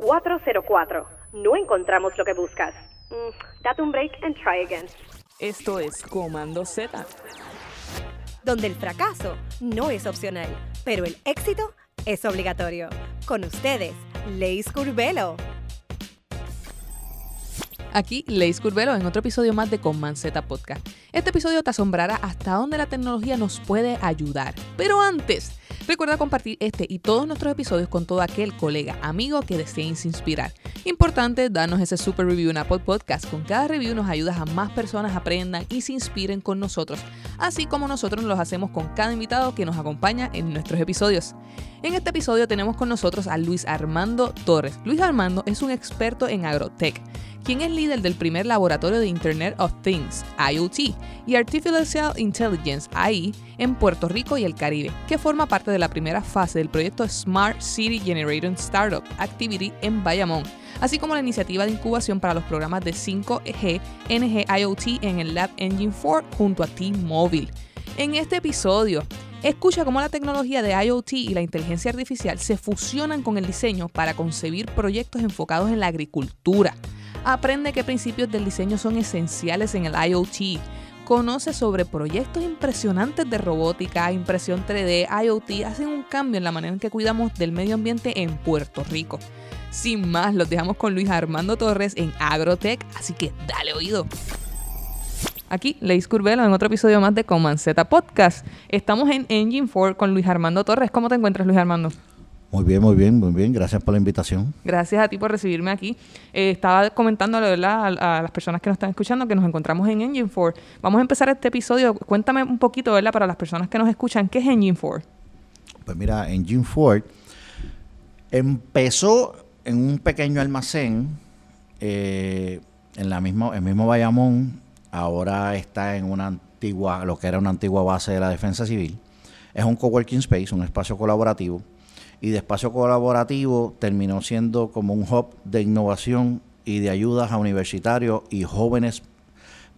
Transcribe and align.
404. 0.00 1.06
No 1.32 1.56
encontramos 1.56 2.16
lo 2.16 2.24
que 2.24 2.32
buscas. 2.32 2.74
Mm, 3.10 3.62
date 3.62 3.82
un 3.82 3.92
break 3.92 4.12
and 4.22 4.34
try 4.34 4.64
again. 4.64 4.86
Esto 5.38 5.78
es 5.78 6.02
Comando 6.02 6.64
Z. 6.64 7.06
Donde 8.42 8.66
el 8.66 8.74
fracaso 8.74 9.36
no 9.60 9.90
es 9.90 10.06
opcional, 10.06 10.48
pero 10.84 11.04
el 11.04 11.16
éxito 11.24 11.74
es 12.06 12.24
obligatorio. 12.24 12.88
Con 13.26 13.44
ustedes, 13.44 13.92
Leis 14.38 14.72
Curvelo. 14.72 15.36
Aquí 17.92 18.24
Leis 18.28 18.60
Curvelo 18.60 18.94
en 18.94 19.04
otro 19.04 19.20
episodio 19.20 19.52
más 19.52 19.70
de 19.70 19.80
Command 19.80 20.16
Z 20.16 20.40
Podcast. 20.42 20.86
Este 21.12 21.30
episodio 21.30 21.62
te 21.62 21.70
asombrará 21.70 22.16
hasta 22.16 22.54
dónde 22.54 22.78
la 22.78 22.86
tecnología 22.86 23.36
nos 23.36 23.60
puede 23.60 23.98
ayudar. 24.00 24.54
Pero 24.76 25.00
antes, 25.00 25.59
recuerda 25.90 26.16
compartir 26.16 26.56
este 26.60 26.86
y 26.88 27.00
todos 27.00 27.26
nuestros 27.26 27.52
episodios 27.52 27.88
con 27.88 28.06
todo 28.06 28.22
aquel 28.22 28.56
colega, 28.56 28.96
amigo 29.02 29.42
que 29.42 29.58
desees 29.58 30.06
inspirar. 30.06 30.52
Importante, 30.84 31.50
darnos 31.50 31.80
ese 31.80 31.96
super 31.96 32.26
review 32.26 32.50
en 32.50 32.58
Apple 32.58 32.78
Podcast. 32.78 33.28
Con 33.28 33.42
cada 33.42 33.66
review 33.66 33.96
nos 33.96 34.08
ayudas 34.08 34.38
a 34.38 34.44
más 34.44 34.70
personas 34.70 35.16
aprendan 35.16 35.66
y 35.68 35.80
se 35.80 35.92
inspiren 35.92 36.40
con 36.40 36.60
nosotros, 36.60 37.00
así 37.40 37.66
como 37.66 37.88
nosotros 37.88 38.24
los 38.24 38.38
hacemos 38.38 38.70
con 38.70 38.88
cada 38.94 39.12
invitado 39.12 39.54
que 39.54 39.64
nos 39.64 39.76
acompaña 39.76 40.30
en 40.32 40.52
nuestros 40.52 40.78
episodios. 40.80 41.34
En 41.82 41.94
este 41.94 42.10
episodio 42.10 42.46
tenemos 42.46 42.76
con 42.76 42.88
nosotros 42.88 43.26
a 43.26 43.38
Luis 43.38 43.66
Armando 43.66 44.32
Torres. 44.44 44.78
Luis 44.84 45.00
Armando 45.00 45.42
es 45.46 45.62
un 45.62 45.70
experto 45.70 46.28
en 46.28 46.44
agrotech 46.44 47.02
quien 47.44 47.62
es 47.62 47.70
líder 47.70 48.02
del 48.02 48.14
primer 48.14 48.46
laboratorio 48.46 49.00
de 49.00 49.06
Internet 49.06 49.54
of 49.58 49.72
Things, 49.82 50.24
IoT, 50.52 50.94
y 51.26 51.34
Artificial 51.36 52.12
Intelligence, 52.16 52.88
AI, 52.94 53.34
en 53.58 53.74
Puerto 53.74 54.08
Rico 54.08 54.36
y 54.36 54.44
el 54.44 54.54
Caribe, 54.54 54.90
que 55.08 55.18
forma 55.18 55.46
parte 55.46 55.70
de 55.70 55.78
la 55.78 55.88
primera 55.88 56.22
fase 56.22 56.58
del 56.58 56.68
proyecto 56.68 57.08
Smart 57.08 57.60
City 57.60 57.98
Generation 57.98 58.54
Startup 58.54 59.02
Activity 59.18 59.72
en 59.82 60.02
Bayamón, 60.02 60.44
así 60.80 60.98
como 60.98 61.14
la 61.14 61.20
iniciativa 61.20 61.64
de 61.64 61.72
incubación 61.72 62.20
para 62.20 62.34
los 62.34 62.44
programas 62.44 62.84
de 62.84 62.92
5G 62.92 63.80
NG 64.08 64.60
IoT 64.60 65.02
en 65.02 65.20
el 65.20 65.34
Lab 65.34 65.50
Engine 65.56 65.92
4 66.02 66.28
junto 66.36 66.62
a 66.62 66.66
T-Mobile. 66.66 67.50
En 67.96 68.14
este 68.14 68.36
episodio, 68.36 69.04
Escucha 69.42 69.86
cómo 69.86 70.02
la 70.02 70.10
tecnología 70.10 70.60
de 70.60 70.72
IoT 70.84 71.14
y 71.14 71.28
la 71.32 71.40
inteligencia 71.40 71.90
artificial 71.90 72.38
se 72.38 72.58
fusionan 72.58 73.22
con 73.22 73.38
el 73.38 73.46
diseño 73.46 73.88
para 73.88 74.12
concebir 74.12 74.66
proyectos 74.66 75.22
enfocados 75.22 75.70
en 75.70 75.80
la 75.80 75.86
agricultura. 75.86 76.74
Aprende 77.24 77.72
qué 77.72 77.82
principios 77.82 78.30
del 78.30 78.44
diseño 78.44 78.76
son 78.76 78.98
esenciales 78.98 79.74
en 79.74 79.86
el 79.86 79.94
IoT. 79.94 80.60
Conoce 81.06 81.54
sobre 81.54 81.86
proyectos 81.86 82.42
impresionantes 82.42 83.28
de 83.30 83.38
robótica, 83.38 84.12
impresión 84.12 84.62
3D, 84.66 85.08
IoT, 85.24 85.64
hacen 85.64 85.88
un 85.88 86.02
cambio 86.02 86.36
en 86.36 86.44
la 86.44 86.52
manera 86.52 86.74
en 86.74 86.78
que 86.78 86.90
cuidamos 86.90 87.32
del 87.34 87.52
medio 87.52 87.76
ambiente 87.76 88.20
en 88.22 88.36
Puerto 88.36 88.84
Rico. 88.84 89.18
Sin 89.70 90.10
más, 90.10 90.34
los 90.34 90.50
dejamos 90.50 90.76
con 90.76 90.94
Luis 90.94 91.08
Armando 91.08 91.56
Torres 91.56 91.94
en 91.96 92.12
Agrotech, 92.18 92.84
así 92.98 93.12
que 93.12 93.32
dale 93.46 93.72
oído. 93.72 94.04
Aquí, 95.48 95.76
Leis 95.80 96.08
Curvelo, 96.08 96.44
en 96.44 96.52
otro 96.52 96.66
episodio 96.66 97.00
más 97.00 97.14
de 97.14 97.24
Z 97.56 97.88
Podcast. 97.88 98.44
Estamos 98.68 99.08
en 99.10 99.26
Engine 99.28 99.68
4 99.72 99.96
con 99.96 100.12
Luis 100.12 100.26
Armando 100.26 100.64
Torres. 100.64 100.90
¿Cómo 100.90 101.08
te 101.08 101.14
encuentras, 101.14 101.46
Luis 101.46 101.56
Armando? 101.56 101.90
Muy 102.50 102.64
bien, 102.64 102.82
muy 102.82 102.96
bien, 102.96 103.20
muy 103.20 103.32
bien. 103.32 103.52
Gracias 103.52 103.80
por 103.82 103.94
la 103.94 103.98
invitación. 103.98 104.52
Gracias 104.64 105.02
a 105.04 105.08
ti 105.08 105.18
por 105.18 105.30
recibirme 105.30 105.70
aquí. 105.70 105.96
Eh, 106.32 106.50
estaba 106.50 106.90
comentando 106.90 107.40
¿verdad? 107.40 107.86
A, 107.86 108.22
las 108.22 108.30
personas 108.32 108.60
que 108.60 108.70
nos 108.70 108.74
están 108.74 108.90
escuchando 108.90 109.28
que 109.28 109.36
nos 109.36 109.44
encontramos 109.44 109.88
en 109.88 110.00
Engine 110.00 110.28
4. 110.32 110.60
Vamos 110.82 110.98
a 110.98 111.02
empezar 111.02 111.28
este 111.28 111.46
episodio. 111.46 111.94
Cuéntame 111.94 112.42
un 112.42 112.58
poquito, 112.58 112.92
¿verdad? 112.92 113.12
Para 113.12 113.26
las 113.28 113.36
personas 113.36 113.68
que 113.68 113.78
nos 113.78 113.88
escuchan, 113.88 114.28
¿qué 114.28 114.40
es 114.40 114.46
Engine 114.46 114.76
4? 114.76 115.08
Pues 115.84 115.96
mira, 115.96 116.28
Engine 116.28 116.64
4 116.74 117.04
empezó 118.32 119.49
en 119.70 119.78
un 119.78 119.98
pequeño 119.98 120.40
almacén 120.40 121.08
eh, 121.80 122.60
en 122.96 123.08
la 123.08 123.20
misma, 123.20 123.54
el 123.54 123.62
mismo 123.62 123.86
Bayamón. 123.86 124.60
Ahora 124.90 125.54
está 125.54 125.96
en 125.96 126.04
una 126.04 126.26
antigua, 126.26 127.04
lo 127.04 127.18
que 127.18 127.28
era 127.28 127.38
una 127.38 127.50
antigua 127.50 127.82
base 127.82 128.12
de 128.12 128.20
la 128.20 128.28
defensa 128.28 128.66
civil. 128.66 128.98
Es 129.54 129.64
un 129.64 129.76
coworking 129.76 130.18
space, 130.18 130.54
un 130.54 130.64
espacio 130.64 130.98
colaborativo 130.98 131.62
y 132.20 132.30
de 132.30 132.38
espacio 132.38 132.72
colaborativo 132.72 133.74
terminó 133.78 134.20
siendo 134.20 134.70
como 134.70 134.92
un 134.92 135.02
hub 135.02 135.34
de 135.44 135.62
innovación 135.62 136.42
y 136.64 136.80
de 136.80 136.90
ayudas 136.90 137.32
a 137.32 137.38
universitarios 137.38 138.22
y 138.28 138.42
jóvenes 138.42 139.02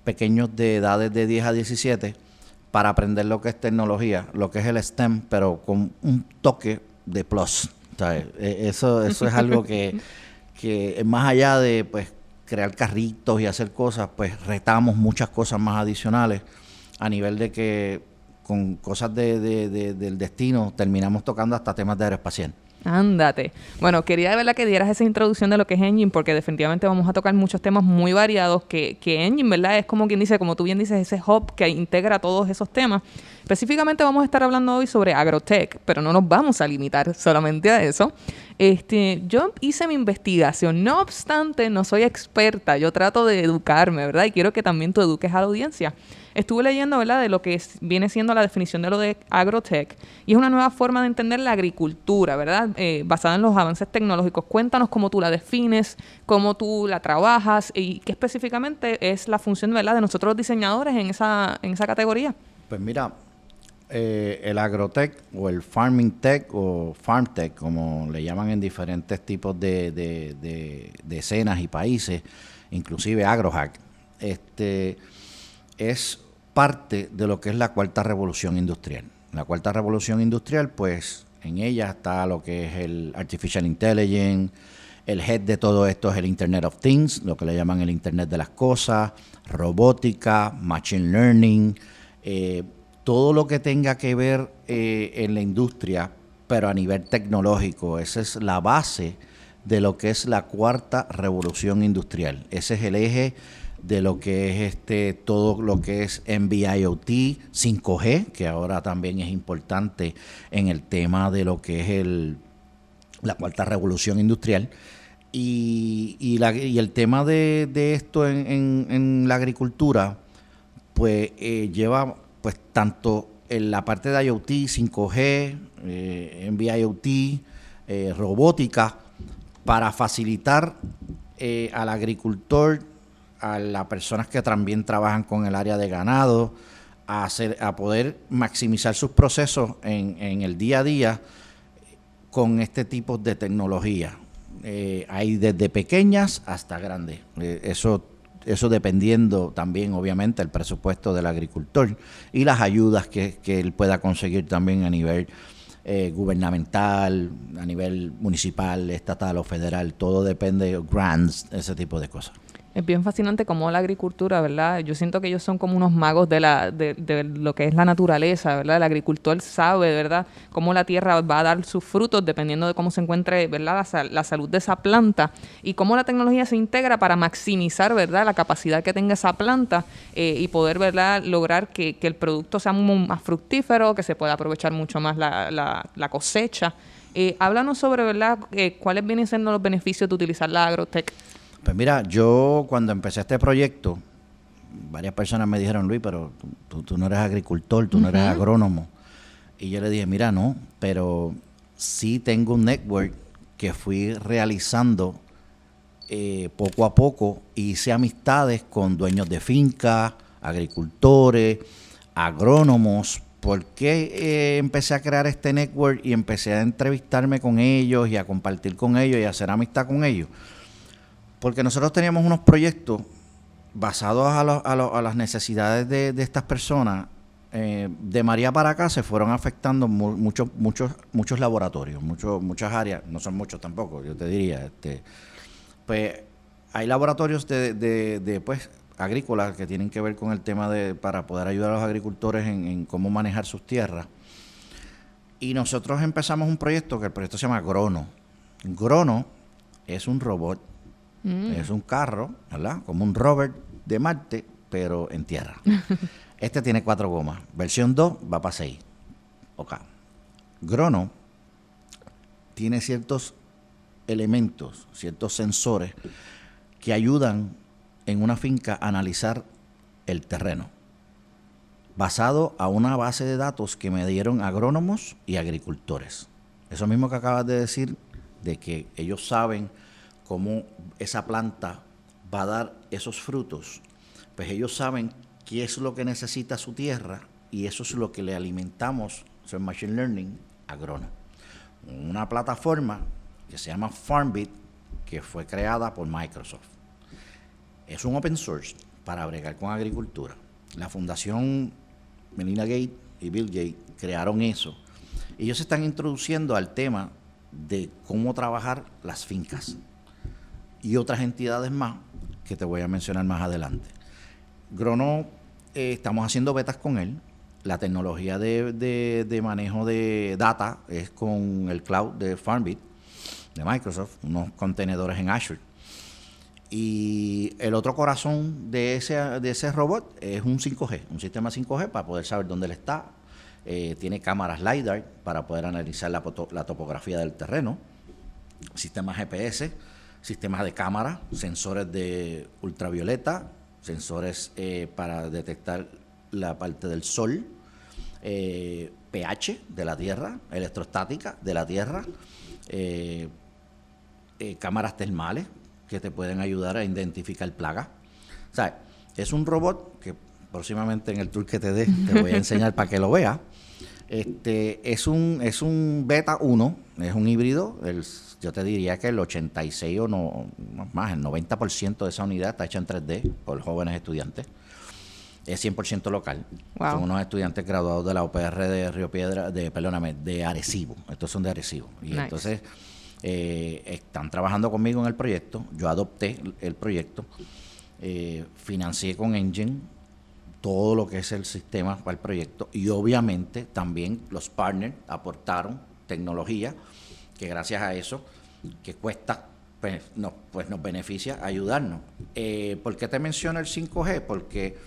pequeños 0.05 0.57
de 0.57 0.77
edades 0.77 1.13
de 1.13 1.27
10 1.27 1.45
a 1.45 1.53
17 1.53 2.17
para 2.71 2.89
aprender 2.89 3.27
lo 3.27 3.41
que 3.41 3.51
es 3.51 3.61
tecnología, 3.61 4.27
lo 4.33 4.51
que 4.51 4.59
es 4.59 4.67
el 4.67 4.83
STEM, 4.83 5.21
pero 5.29 5.61
con 5.65 5.93
un 6.03 6.25
toque 6.41 6.81
de 7.07 7.23
plus. 7.23 7.71
E, 8.01 8.69
eso, 8.69 9.05
eso 9.05 9.27
es 9.27 9.35
algo 9.35 9.63
que, 9.63 9.99
que 10.61 11.03
más 11.05 11.29
allá 11.29 11.59
de 11.59 11.85
pues 11.85 12.13
crear 12.45 12.75
carritos 12.75 13.41
y 13.41 13.47
hacer 13.47 13.73
cosas, 13.73 14.11
pues 14.17 14.45
retamos 14.47 14.97
muchas 14.97 15.31
cosas 15.31 15.59
más 15.59 15.81
adicionales 15.81 16.43
a 16.99 17.09
nivel 17.09 17.39
de 17.39 17.51
que 17.51 18.03
con 18.43 18.77
cosas 18.77 19.15
de, 19.15 19.39
del 19.95 20.19
destino, 20.19 20.73
terminamos 20.77 21.25
tocando 21.25 21.57
hasta 21.57 21.75
temas 21.75 21.97
de 21.97 22.05
aeroespacial. 22.05 22.53
Ándate. 22.85 23.53
Bueno, 23.81 24.05
quería 24.05 24.31
de 24.31 24.37
verdad 24.37 24.55
que 24.57 24.67
dieras 24.67 24.89
esa 24.89 25.05
introducción 25.05 25.51
de 25.51 25.57
lo 25.57 25.67
que 25.67 25.75
es 25.75 25.81
Engine, 25.81 26.11
porque 26.11 26.35
definitivamente 26.35 26.87
vamos 26.87 27.09
a 27.09 27.13
tocar 27.13 27.33
muchos 27.33 27.63
temas 27.63 27.85
muy 27.85 28.13
variados, 28.13 28.65
que, 28.65 28.99
que 29.01 29.25
Engine, 29.25 29.49
¿verdad? 29.49 29.79
Es 29.79 29.87
como 29.87 30.09
quien 30.09 30.19
dice, 30.19 30.39
como 30.39 30.57
tú 30.57 30.65
bien 30.65 30.79
dices, 30.79 31.01
ese 31.01 31.23
hub 31.25 31.55
que 31.55 31.69
integra 31.69 32.19
todos 32.19 32.51
esos 32.51 32.69
temas. 32.69 33.03
Específicamente 33.53 34.03
vamos 34.03 34.23
a 34.23 34.25
estar 34.25 34.43
hablando 34.43 34.77
hoy 34.77 34.87
sobre 34.87 35.13
agrotech, 35.13 35.79
pero 35.85 36.01
no 36.01 36.11
nos 36.11 36.27
vamos 36.27 36.63
a 36.63 36.67
limitar 36.67 37.15
solamente 37.15 37.71
a 37.71 37.83
eso. 37.83 38.11
Este, 38.57 39.21
yo 39.27 39.53
hice 39.61 39.87
mi 39.87 39.93
investigación, 39.93 40.83
no 40.83 41.03
obstante, 41.03 41.69
no 41.69 41.85
soy 41.85 42.03
experta, 42.03 42.79
yo 42.79 42.93
trato 42.93 43.27
de 43.27 43.41
educarme, 43.41 44.07
¿verdad? 44.07 44.25
Y 44.25 44.31
quiero 44.31 44.55
que 44.55 44.63
también 44.63 44.95
tú 44.95 45.03
eduques 45.03 45.35
a 45.35 45.41
la 45.41 45.47
audiencia. 45.49 45.93
Estuve 46.35 46.63
leyendo, 46.63 46.97
¿verdad?, 46.97 47.21
de 47.21 47.29
lo 47.29 47.43
que 47.43 47.61
viene 47.83 48.09
siendo 48.09 48.33
la 48.33 48.41
definición 48.41 48.81
de 48.81 48.89
lo 48.89 48.97
de 48.97 49.19
agrotech 49.29 49.99
y 50.25 50.33
es 50.33 50.39
una 50.39 50.49
nueva 50.49 50.71
forma 50.71 51.03
de 51.03 51.09
entender 51.09 51.41
la 51.41 51.53
agricultura, 51.53 52.37
¿verdad?, 52.37 52.71
eh, 52.77 53.03
basada 53.05 53.35
en 53.35 53.43
los 53.43 53.55
avances 53.55 53.87
tecnológicos. 53.87 54.47
Cuéntanos 54.47 54.89
cómo 54.89 55.11
tú 55.11 55.21
la 55.21 55.31
defines, 55.31 55.99
cómo 56.25 56.55
tú 56.55 56.87
la 56.89 57.01
trabajas 57.01 57.71
y 57.75 57.99
qué 57.99 58.13
específicamente 58.13 59.11
es 59.11 59.29
la 59.29 59.39
función, 59.39 59.75
¿verdad?, 59.75 59.95
de 59.95 60.01
nosotros 60.01 60.31
los 60.31 60.37
diseñadores 60.39 60.97
en 60.97 61.11
esa, 61.11 61.59
en 61.61 61.75
esa 61.75 61.87
categoría. 61.87 62.35
Pues 62.71 62.81
mira, 62.81 63.13
eh, 63.93 64.41
el 64.43 64.59
agrotech 64.59 65.23
o 65.35 65.49
el 65.49 65.63
farming 65.63 66.13
tech 66.13 66.49
o 66.53 66.95
farm 66.95 67.27
tech, 67.35 67.55
como 67.55 68.09
le 68.11 68.23
llaman 68.23 68.51
en 68.51 68.61
diferentes 68.61 69.21
tipos 69.21 69.59
de, 69.61 69.93
de, 69.93 70.93
de 71.05 71.19
escenas 71.19 71.61
y 71.61 71.69
países, 71.69 72.23
inclusive 72.71 73.25
agrohack, 73.25 73.79
este 74.19 74.97
es 75.79 76.21
parte 76.55 77.09
de 77.13 77.27
lo 77.27 77.41
que 77.41 77.51
es 77.51 77.57
la 77.57 77.73
cuarta 77.73 78.03
revolución 78.03 78.57
industrial. 78.57 79.05
La 79.33 79.45
cuarta 79.45 79.73
revolución 79.73 80.21
industrial, 80.21 80.71
pues 80.71 81.27
en 81.43 81.59
ella 81.59 81.91
está 81.91 82.27
lo 82.27 82.43
que 82.43 82.67
es 82.67 82.75
el 82.77 83.13
artificial 83.17 83.67
intelligence, 83.67 84.53
el 85.07 85.21
head 85.21 85.41
de 85.41 85.57
todo 85.57 85.87
esto 85.87 86.11
es 86.11 86.17
el 86.17 86.27
Internet 86.27 86.65
of 86.65 86.79
Things, 86.79 87.23
lo 87.25 87.37
que 87.37 87.45
le 87.45 87.57
llaman 87.57 87.81
el 87.81 87.91
Internet 87.91 88.29
de 88.29 88.39
las 88.39 88.51
cosas, 88.51 89.13
robótica, 89.49 90.51
machine 90.51 91.11
learning, 91.11 91.79
eh, 92.23 92.63
todo 93.05 93.33
lo 93.33 93.47
que 93.47 93.59
tenga 93.59 93.97
que 93.97 94.15
ver 94.15 94.53
eh, 94.69 95.13
en 95.17 95.35
la 95.35 95.41
industria, 95.41 96.13
pero 96.47 96.69
a 96.69 96.75
nivel 96.75 97.05
tecnológico. 97.05 97.99
Esa 97.99 98.21
es 98.21 98.37
la 98.37 98.61
base 98.61 99.17
de 99.65 99.81
lo 99.81 99.97
que 99.97 100.11
es 100.11 100.27
la 100.27 100.47
cuarta 100.47 101.07
revolución 101.11 101.83
industrial. 101.83 102.47
Ese 102.51 102.75
es 102.75 102.83
el 102.83 102.97
eje 102.97 103.35
de 103.83 104.01
lo 104.01 104.21
que 104.21 104.51
es 104.51 104.75
este 104.75 105.13
todo 105.13 105.61
lo 105.61 105.81
que 105.81 106.05
es 106.05 106.23
NB-IoT 106.27 107.09
5G, 107.53 108.27
que 108.27 108.47
ahora 108.47 108.83
también 108.83 109.19
es 109.19 109.29
importante 109.29 110.15
en 110.51 110.69
el 110.69 110.83
tema 110.83 111.31
de 111.31 111.45
lo 111.45 111.61
que 111.61 111.81
es 111.81 111.89
el 111.91 112.37
la 113.23 113.35
cuarta 113.35 113.65
revolución 113.65 114.21
industrial. 114.21 114.69
Y, 115.31 116.17
y, 116.21 116.39
la, 116.39 116.53
y 116.55 116.79
el 116.79 116.91
tema 116.91 117.25
de, 117.25 117.95
esto 117.95 118.29
en, 118.29 118.87
en, 118.91 119.29
la 119.29 119.37
agricultura, 119.37 120.19
pues 120.93 121.31
eh, 121.39 121.71
lleva 121.73 122.17
pues 122.43 122.57
tanto 122.73 123.29
en 123.49 123.71
la 123.71 123.85
parte 123.85 124.11
de 124.11 124.25
IoT, 124.25 124.49
5G, 124.49 125.59
eh, 125.85 126.49
NB-IoT, 126.51 127.41
eh, 127.89 128.15
robótica, 128.17 128.99
para 129.65 129.93
facilitar 129.93 130.75
eh, 131.39 131.71
al 131.73 131.89
agricultor 131.89 132.81
a 133.41 133.59
las 133.59 133.87
personas 133.87 134.29
que 134.29 134.43
también 134.43 134.85
trabajan 134.85 135.23
con 135.23 135.47
el 135.47 135.55
área 135.55 135.77
de 135.77 135.89
ganado, 135.89 136.55
a, 137.07 137.25
hacer, 137.25 137.57
a 137.61 137.75
poder 137.75 138.19
maximizar 138.31 138.95
sus 138.95 139.11
procesos 139.13 139.77
en, 139.83 140.17
en 140.21 140.43
el 140.43 140.59
día 140.59 140.81
a 140.81 140.85
día 140.85 141.21
con 142.31 142.61
este 142.61 142.85
tipo 142.85 143.19
de 143.19 143.35
tecnología. 143.35 144.17
Eh, 144.65 145.07
hay 145.09 145.37
desde 145.37 145.69
pequeñas 145.69 146.43
hasta 146.47 146.79
grandes. 146.79 147.21
Eh, 147.41 147.61
eso, 147.65 148.05
eso 148.47 148.69
dependiendo 148.69 149.53
también, 149.55 149.93
obviamente, 149.95 150.43
el 150.43 150.49
presupuesto 150.49 151.15
del 151.15 151.27
agricultor 151.27 151.97
y 152.33 152.45
las 152.45 152.61
ayudas 152.61 153.07
que, 153.07 153.39
que 153.43 153.61
él 153.61 153.73
pueda 153.73 154.01
conseguir 154.01 154.47
también 154.47 154.85
a 154.85 154.91
nivel 154.91 155.29
eh, 155.85 156.13
gubernamental, 156.15 157.33
a 157.59 157.67
nivel 157.67 158.13
municipal, 158.13 158.89
estatal 158.91 159.37
o 159.37 159.43
federal, 159.43 159.95
todo 159.95 160.23
depende 160.23 160.67
de 160.67 160.81
grants, 160.81 161.47
ese 161.51 161.75
tipo 161.75 161.99
de 161.99 162.09
cosas. 162.09 162.35
Es 162.75 162.87
bien 162.87 163.05
fascinante 163.05 163.45
como 163.45 163.71
la 163.71 163.79
agricultura, 163.79 164.41
¿verdad? 164.41 164.79
Yo 164.79 164.95
siento 164.95 165.21
que 165.21 165.29
ellos 165.29 165.43
son 165.43 165.59
como 165.59 165.77
unos 165.77 165.93
magos 165.93 166.27
de, 166.29 166.41
la, 166.41 166.71
de, 166.71 166.95
de 166.95 167.23
lo 167.23 167.55
que 167.55 167.67
es 167.67 167.75
la 167.75 167.85
naturaleza, 167.85 168.57
¿verdad? 168.57 168.79
El 168.79 168.83
agricultor 168.83 169.43
sabe, 169.43 169.95
¿verdad? 169.95 170.27
Cómo 170.53 170.73
la 170.73 170.85
tierra 170.85 171.21
va 171.21 171.41
a 171.41 171.43
dar 171.43 171.65
sus 171.65 171.85
frutos 171.85 172.25
dependiendo 172.25 172.67
de 172.67 172.73
cómo 172.73 172.91
se 172.91 173.03
encuentre, 173.03 173.47
¿verdad? 173.47 173.87
La, 173.93 174.05
la 174.05 174.25
salud 174.25 174.49
de 174.49 174.57
esa 174.57 174.77
planta 174.77 175.33
y 175.63 175.75
cómo 175.75 175.97
la 175.97 176.05
tecnología 176.05 176.47
se 176.47 176.57
integra 176.57 176.97
para 176.99 177.15
maximizar, 177.15 177.95
¿verdad? 177.95 178.25
La 178.25 178.33
capacidad 178.33 178.83
que 178.83 178.95
tenga 178.95 179.15
esa 179.15 179.35
planta 179.35 179.85
eh, 180.15 180.37
y 180.39 180.49
poder, 180.49 180.79
¿verdad? 180.79 181.23
Lograr 181.23 181.69
que, 181.69 181.97
que, 181.97 182.07
el 182.07 182.15
producto 182.15 182.59
sea 182.59 182.73
más 182.73 183.21
fructífero, 183.21 183.95
que 183.95 184.03
se 184.03 184.15
pueda 184.15 184.33
aprovechar 184.33 184.73
mucho 184.73 184.99
más 184.99 185.19
la, 185.19 185.51
la, 185.51 185.85
la 185.95 186.09
cosecha. 186.09 186.73
Eh, 187.15 187.37
sobre, 187.75 188.05
¿verdad? 188.05 188.39
Eh, 188.53 188.79
¿Cuáles 188.79 189.05
vienen 189.05 189.27
siendo 189.27 189.53
los 189.53 189.61
beneficios 189.61 190.09
de 190.09 190.15
utilizar 190.15 190.49
la 190.49 190.67
agrotech? 190.67 191.13
Pues 191.63 191.77
mira, 191.77 192.03
yo 192.03 192.67
cuando 192.69 192.93
empecé 192.93 193.21
este 193.21 193.39
proyecto, 193.39 193.99
varias 194.91 195.15
personas 195.15 195.47
me 195.47 195.59
dijeron, 195.59 195.87
Luis, 195.87 196.01
pero 196.03 196.33
tú, 196.69 196.83
tú 196.83 196.99
no 196.99 197.07
eres 197.07 197.19
agricultor, 197.19 197.89
tú 197.89 198.01
no 198.01 198.09
eres 198.09 198.23
agrónomo. 198.23 198.89
Y 199.59 199.71
yo 199.71 199.81
le 199.81 199.91
dije, 199.91 200.07
mira, 200.07 200.33
no, 200.33 200.57
pero 200.81 201.35
sí 201.77 202.19
tengo 202.19 202.55
un 202.55 202.65
network 202.65 203.13
que 203.57 203.73
fui 203.73 204.13
realizando 204.15 205.15
eh, 206.09 206.49
poco 206.57 206.85
a 206.85 206.95
poco. 206.95 207.43
Hice 207.55 207.93
amistades 207.93 208.65
con 208.69 208.97
dueños 208.97 209.29
de 209.29 209.39
fincas, 209.39 210.15
agricultores, 210.41 211.59
agrónomos. 212.15 213.23
¿Por 213.39 213.65
qué 213.65 214.13
eh, 214.13 214.59
empecé 214.59 214.95
a 214.95 215.01
crear 215.01 215.27
este 215.27 215.53
network 215.53 216.01
y 216.05 216.13
empecé 216.13 216.55
a 216.55 216.63
entrevistarme 216.63 217.41
con 217.41 217.59
ellos 217.59 218.09
y 218.09 218.17
a 218.17 218.25
compartir 218.25 218.75
con 218.75 218.97
ellos 218.97 219.21
y 219.21 219.25
a 219.25 219.31
hacer 219.31 219.49
amistad 219.49 219.87
con 219.87 220.05
ellos? 220.05 220.29
Porque 221.43 221.65
nosotros 221.65 221.93
teníamos 221.93 222.25
unos 222.25 222.39
proyectos 222.39 223.03
basados 223.75 224.29
a, 224.29 224.45
lo, 224.45 224.65
a, 224.65 224.77
lo, 224.77 224.95
a 224.95 225.03
las 225.03 225.17
necesidades 225.17 225.89
de, 225.89 226.15
estas 226.23 226.45
personas. 226.45 227.09
Eh, 227.51 227.89
de 228.01 228.23
María 228.23 228.53
para 228.53 228.71
acá 228.71 228.89
se 228.89 229.03
fueron 229.03 229.31
afectando 229.33 229.89
mu 229.89 230.17
muchos 230.17 230.49
muchos 230.57 230.93
muchos 231.13 231.41
laboratorios, 231.41 232.01
muchos 232.01 232.41
muchas 232.41 232.73
áreas, 232.73 233.03
no 233.09 233.19
son 233.19 233.37
muchos 233.37 233.61
tampoco, 233.61 234.05
yo 234.05 234.17
te 234.17 234.27
diría. 234.27 234.67
Este, 234.67 235.03
pues 235.85 236.21
hay 236.73 236.87
laboratorios 236.87 237.49
de, 237.49 237.75
de, 237.75 238.21
de 238.21 238.41
pues 238.41 238.71
agrícolas 238.97 239.57
que 239.57 239.67
tienen 239.67 239.91
que 239.91 240.01
ver 240.01 240.15
con 240.15 240.31
el 240.31 240.43
tema 240.43 240.71
de 240.71 240.95
para 240.95 241.27
poder 241.27 241.49
ayudar 241.49 241.71
a 241.71 241.75
los 241.75 241.83
agricultores 241.83 242.47
en, 242.47 242.67
en 242.67 242.87
cómo 242.87 243.11
manejar 243.11 243.47
sus 243.47 243.67
tierras. 243.67 244.07
Y 245.41 245.55
nosotros 245.55 246.03
empezamos 246.03 246.49
un 246.49 246.57
proyecto 246.57 247.01
que 247.01 247.07
el 247.07 247.13
proyecto 247.13 247.37
se 247.37 247.49
llama 247.49 247.61
Grono. 247.61 248.07
Grono 248.63 249.27
es 249.89 250.07
un 250.07 250.21
robot 250.21 250.72
Mm. 251.23 251.53
Es 251.53 251.71
un 251.71 251.81
carro, 251.81 252.35
¿verdad? 252.51 252.83
Como 252.85 253.05
un 253.05 253.15
rover 253.15 253.53
de 253.85 253.99
Marte, 253.99 254.45
pero 254.71 255.11
en 255.11 255.25
tierra. 255.25 255.61
este 256.39 256.63
tiene 256.63 256.83
cuatro 256.83 257.09
gomas. 257.09 257.41
Versión 257.55 257.95
2 257.95 258.19
va 258.33 258.41
para 258.41 258.53
6. 258.53 258.79
Ok. 259.57 259.75
Grono 260.61 261.11
tiene 262.55 262.81
ciertos 262.81 263.35
elementos, 264.07 264.87
ciertos 264.93 265.35
sensores 265.35 265.93
que 266.81 266.93
ayudan 266.93 267.57
en 268.07 268.23
una 268.23 268.37
finca 268.37 268.79
a 268.81 268.89
analizar 268.89 269.45
el 270.07 270.27
terreno, 270.27 270.69
basado 271.97 272.55
a 272.59 272.69
una 272.69 272.97
base 272.97 273.25
de 273.25 273.37
datos 273.37 273.77
que 273.77 273.91
me 273.91 274.07
dieron 274.07 274.43
agrónomos 274.43 275.17
y 275.27 275.37
agricultores. 275.37 276.29
Eso 276.71 276.87
mismo 276.87 277.09
que 277.09 277.17
acabas 277.17 277.47
de 277.47 277.61
decir, 277.61 277.97
de 278.43 278.57
que 278.57 278.87
ellos 278.97 279.29
saben 279.29 279.71
cómo 280.27 280.65
esa 280.99 281.27
planta 281.27 281.83
va 282.33 282.43
a 282.43 282.47
dar 282.47 282.75
esos 282.91 283.21
frutos, 283.21 283.83
pues 284.37 284.51
ellos 284.51 284.75
saben 284.75 285.13
qué 285.45 285.65
es 285.65 285.79
lo 285.79 285.95
que 285.95 286.05
necesita 286.05 286.57
su 286.57 286.73
tierra 286.73 287.23
y 287.51 287.67
eso 287.67 287.83
es 287.83 287.93
lo 287.93 288.13
que 288.13 288.23
le 288.23 288.35
alimentamos, 288.35 289.25
eso 289.45 289.57
es 289.57 289.63
Machine 289.63 289.93
Learning, 289.93 290.39
agrónomo. 290.67 291.11
Una 291.87 292.29
plataforma 292.29 293.01
que 293.51 293.59
se 293.59 293.71
llama 293.71 293.91
FarmBit, 293.91 294.51
que 295.05 295.21
fue 295.21 295.45
creada 295.45 295.93
por 295.93 296.07
Microsoft. 296.07 296.69
Es 297.87 298.05
un 298.05 298.17
open 298.17 298.37
source 298.37 298.75
para 299.05 299.27
bregar 299.27 299.57
con 299.57 299.71
agricultura. 299.71 300.37
La 300.77 300.89
fundación 300.89 301.73
Melina 302.35 302.65
Gates 302.65 302.91
y 303.21 303.29
Bill 303.29 303.47
Gates 303.47 303.75
crearon 303.99 304.41
eso. 304.41 304.77
Ellos 305.39 305.59
se 305.59 305.65
están 305.65 305.85
introduciendo 305.85 306.57
al 306.57 306.73
tema 306.73 307.11
de 307.51 307.91
cómo 308.07 308.33
trabajar 308.33 308.87
las 309.03 309.27
fincas 309.27 309.77
y 310.83 310.97
otras 310.97 311.21
entidades 311.21 311.71
más 311.71 311.97
que 312.45 312.57
te 312.57 312.65
voy 312.65 312.81
a 312.81 312.89
mencionar 312.89 313.25
más 313.25 313.41
adelante. 313.41 313.89
Grono, 314.71 315.27
eh, 315.75 315.93
estamos 315.93 316.27
haciendo 316.27 316.53
betas 316.53 316.77
con 316.77 316.99
él. 316.99 317.21
La 317.63 317.79
tecnología 317.79 318.39
de, 318.39 318.73
de, 318.73 319.43
manejo 319.43 319.85
de 319.85 320.35
data 320.37 320.79
es 320.89 321.11
con 321.11 321.69
el 321.71 321.85
cloud 321.85 322.15
de 322.15 322.37
FarmBit, 322.37 322.79
de 323.55 323.65
Microsoft, 323.65 324.17
unos 324.25 324.51
contenedores 324.53 325.17
en 325.19 325.31
Azure. 325.31 325.61
Y 326.71 327.55
el 327.61 327.75
otro 327.75 327.95
corazón 327.95 328.73
de 328.73 328.97
ese, 328.97 329.15
de 329.15 329.51
ese 329.51 329.71
robot 329.71 330.17
es 330.21 330.43
un 330.43 330.59
5G, 330.59 331.03
un 331.11 331.21
sistema 331.21 331.51
5G 331.51 331.89
para 331.91 332.05
poder 332.05 332.25
saber 332.25 332.49
dónde 332.49 332.67
él 332.67 332.73
está. 332.73 333.05
Eh, 333.65 333.95
tiene 334.01 334.19
cámaras 334.19 334.61
LiDAR 334.61 335.05
para 335.23 335.47
poder 335.47 335.67
analizar 335.67 336.11
la, 336.11 336.25
la 336.51 336.65
topografía 336.65 337.19
del 337.19 337.35
terreno, 337.35 337.79
sistema 338.75 339.15
GPS 339.15 339.71
sistemas 340.23 340.65
de 340.65 340.73
cámara, 340.73 341.21
sensores 341.33 341.91
de 341.91 342.49
ultravioleta, 342.63 343.51
sensores 343.83 344.53
eh, 344.57 344.89
para 344.95 345.29
detectar 345.29 345.89
la 346.31 346.59
parte 346.59 346.87
del 346.89 347.03
sol, 347.03 347.45
eh, 348.23 348.91
pH 349.11 349.61
de 349.69 349.85
la 349.85 349.97
Tierra, 349.97 350.39
electrostática 350.51 351.37
de 351.43 351.55
la 351.55 351.67
Tierra, 351.67 352.05
eh, 352.69 353.29
cámaras 354.59 354.97
termales 354.97 355.47
que 355.89 356.01
te 356.01 356.11
pueden 356.11 356.41
ayudar 356.41 356.77
a 356.77 356.85
identificar 356.85 357.51
plagas. 357.53 357.89
O 358.51 358.55
sea, 358.55 358.79
es 359.17 359.33
un 359.33 359.45
robot 359.45 360.01
que 360.01 360.15
próximamente 360.51 361.13
en 361.13 361.21
el 361.21 361.29
tour 361.29 361.47
que 361.47 361.59
te 361.59 361.73
dé 361.73 361.87
te 361.87 362.21
voy 362.21 362.31
a 362.33 362.37
enseñar 362.37 362.75
para 362.77 362.89
que 362.89 362.99
lo 362.99 363.11
veas. 363.11 363.39
Este, 364.13 364.93
es 364.93 365.07
un 365.07 365.41
es 365.43 365.63
un 365.63 366.05
beta 366.07 366.37
1, 366.39 366.77
es 367.01 367.15
un 367.15 367.27
híbrido, 367.27 367.81
el 367.83 368.05
yo 368.43 368.53
te 368.53 368.63
diría 368.63 368.99
que 368.99 369.09
el 369.09 369.19
86 369.19 370.01
o 370.01 370.09
no, 370.09 370.51
más, 370.93 371.13
el 371.13 371.23
90% 371.23 371.97
de 371.97 372.09
esa 372.11 372.25
unidad 372.25 372.51
está 372.51 372.67
hecha 372.67 372.79
en 372.79 372.87
3D 372.87 373.33
por 373.47 373.59
jóvenes 373.63 373.95
estudiantes. 373.95 374.47
Es 375.47 375.65
100% 375.65 376.11
local. 376.11 376.45
Son 376.77 377.05
unos 377.05 377.21
estudiantes 377.23 377.65
graduados 377.65 378.05
de 378.05 378.13
la 378.13 378.23
UPR 378.23 378.69
de 378.69 378.91
Río 378.91 379.11
Piedra, 379.11 379.51
de, 379.51 379.71
perdóname, 379.71 380.13
de 380.13 380.45
Arecibo. 380.45 380.95
Estos 381.09 381.31
son 381.31 381.43
de 381.43 381.51
Arecibo. 381.51 381.89
Y 382.03 382.17
entonces 382.17 382.61
eh, 383.23 383.83
están 383.87 384.31
trabajando 384.31 384.71
conmigo 384.71 385.01
en 385.01 385.07
el 385.07 385.15
proyecto. 385.15 385.65
Yo 385.75 385.89
adopté 385.89 386.39
el 386.61 386.75
proyecto. 386.75 387.25
Eh, 388.01 388.45
financié 388.57 389.17
con 389.17 389.35
Engine 389.35 389.81
todo 390.63 390.95
lo 390.95 391.07
que 391.07 391.19
es 391.19 391.33
el 391.33 391.45
sistema 391.45 391.99
para 391.99 392.13
el 392.13 392.19
proyecto. 392.19 392.71
Y 392.73 392.89
obviamente 392.89 393.65
también 393.65 394.23
los 394.31 394.49
partners 394.49 394.95
aportaron 395.09 395.81
tecnología 396.07 396.75
que 397.37 397.49
gracias 397.49 397.83
a 397.83 397.95
eso, 397.95 398.25
que 398.83 398.95
cuesta, 398.95 399.47
pues 399.81 400.03
nos, 400.15 400.33
pues 400.53 400.71
nos 400.71 400.81
beneficia 400.81 401.45
ayudarnos. 401.45 402.01
Eh, 402.35 402.79
¿Por 402.83 402.97
qué 402.97 403.09
te 403.09 403.19
menciono 403.19 403.59
el 403.59 403.67
5G? 403.67 404.21
Porque 404.23 404.79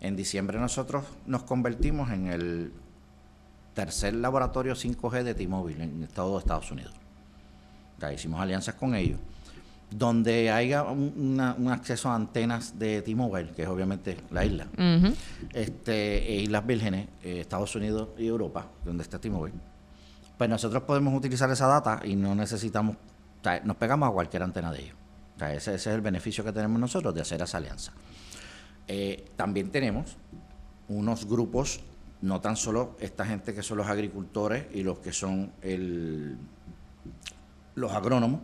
en 0.00 0.16
diciembre 0.16 0.58
nosotros 0.58 1.04
nos 1.26 1.44
convertimos 1.44 2.10
en 2.10 2.26
el 2.26 2.72
tercer 3.74 4.14
laboratorio 4.14 4.74
5G 4.74 5.22
de 5.22 5.34
T-Mobile 5.34 5.84
en 5.84 6.08
todo 6.08 6.38
Estados 6.40 6.70
Unidos. 6.72 6.92
Ya 8.00 8.12
hicimos 8.12 8.40
alianzas 8.40 8.74
con 8.74 8.94
ellos. 8.96 9.20
Donde 9.90 10.50
haya 10.50 10.82
un, 10.82 11.40
un 11.58 11.68
acceso 11.68 12.10
a 12.10 12.16
antenas 12.16 12.78
de 12.78 13.02
T-Mobile, 13.02 13.52
que 13.52 13.62
es 13.62 13.68
obviamente 13.68 14.16
la 14.30 14.44
isla, 14.44 14.66
uh 14.76 14.80
-huh. 14.80 15.14
este, 15.52 16.32
e 16.32 16.42
Islas 16.42 16.66
Vírgenes, 16.66 17.08
eh, 17.22 17.40
Estados 17.40 17.76
Unidos 17.76 18.08
y 18.18 18.26
Europa, 18.26 18.66
donde 18.84 19.02
está 19.02 19.20
T-Mobile 19.20 19.54
pues 20.36 20.50
nosotros 20.50 20.82
podemos 20.82 21.14
utilizar 21.14 21.50
esa 21.50 21.66
data 21.66 22.00
y 22.04 22.16
no 22.16 22.34
necesitamos, 22.34 22.96
o 22.96 23.42
sea, 23.42 23.60
nos 23.64 23.76
pegamos 23.76 24.08
a 24.08 24.12
cualquier 24.12 24.42
antena 24.42 24.72
de 24.72 24.82
ellos. 24.82 24.96
O 25.36 25.38
sea, 25.38 25.52
ese, 25.54 25.74
ese, 25.74 25.90
es 25.90 25.94
el 25.94 26.00
beneficio 26.00 26.44
que 26.44 26.52
tenemos 26.52 26.80
nosotros 26.80 27.14
de 27.14 27.20
hacer 27.20 27.40
esa 27.42 27.58
alianza. 27.58 27.92
Eh, 28.86 29.30
también 29.36 29.70
tenemos 29.70 30.16
unos 30.88 31.26
grupos, 31.26 31.80
no 32.20 32.40
tan 32.40 32.56
solo 32.56 32.96
esta 33.00 33.24
gente 33.24 33.54
que 33.54 33.62
son 33.62 33.78
los 33.78 33.86
agricultores 33.86 34.66
y 34.74 34.82
los 34.82 34.98
que 34.98 35.12
son 35.12 35.52
el, 35.62 36.36
los 37.74 37.92
agrónomos, 37.92 38.40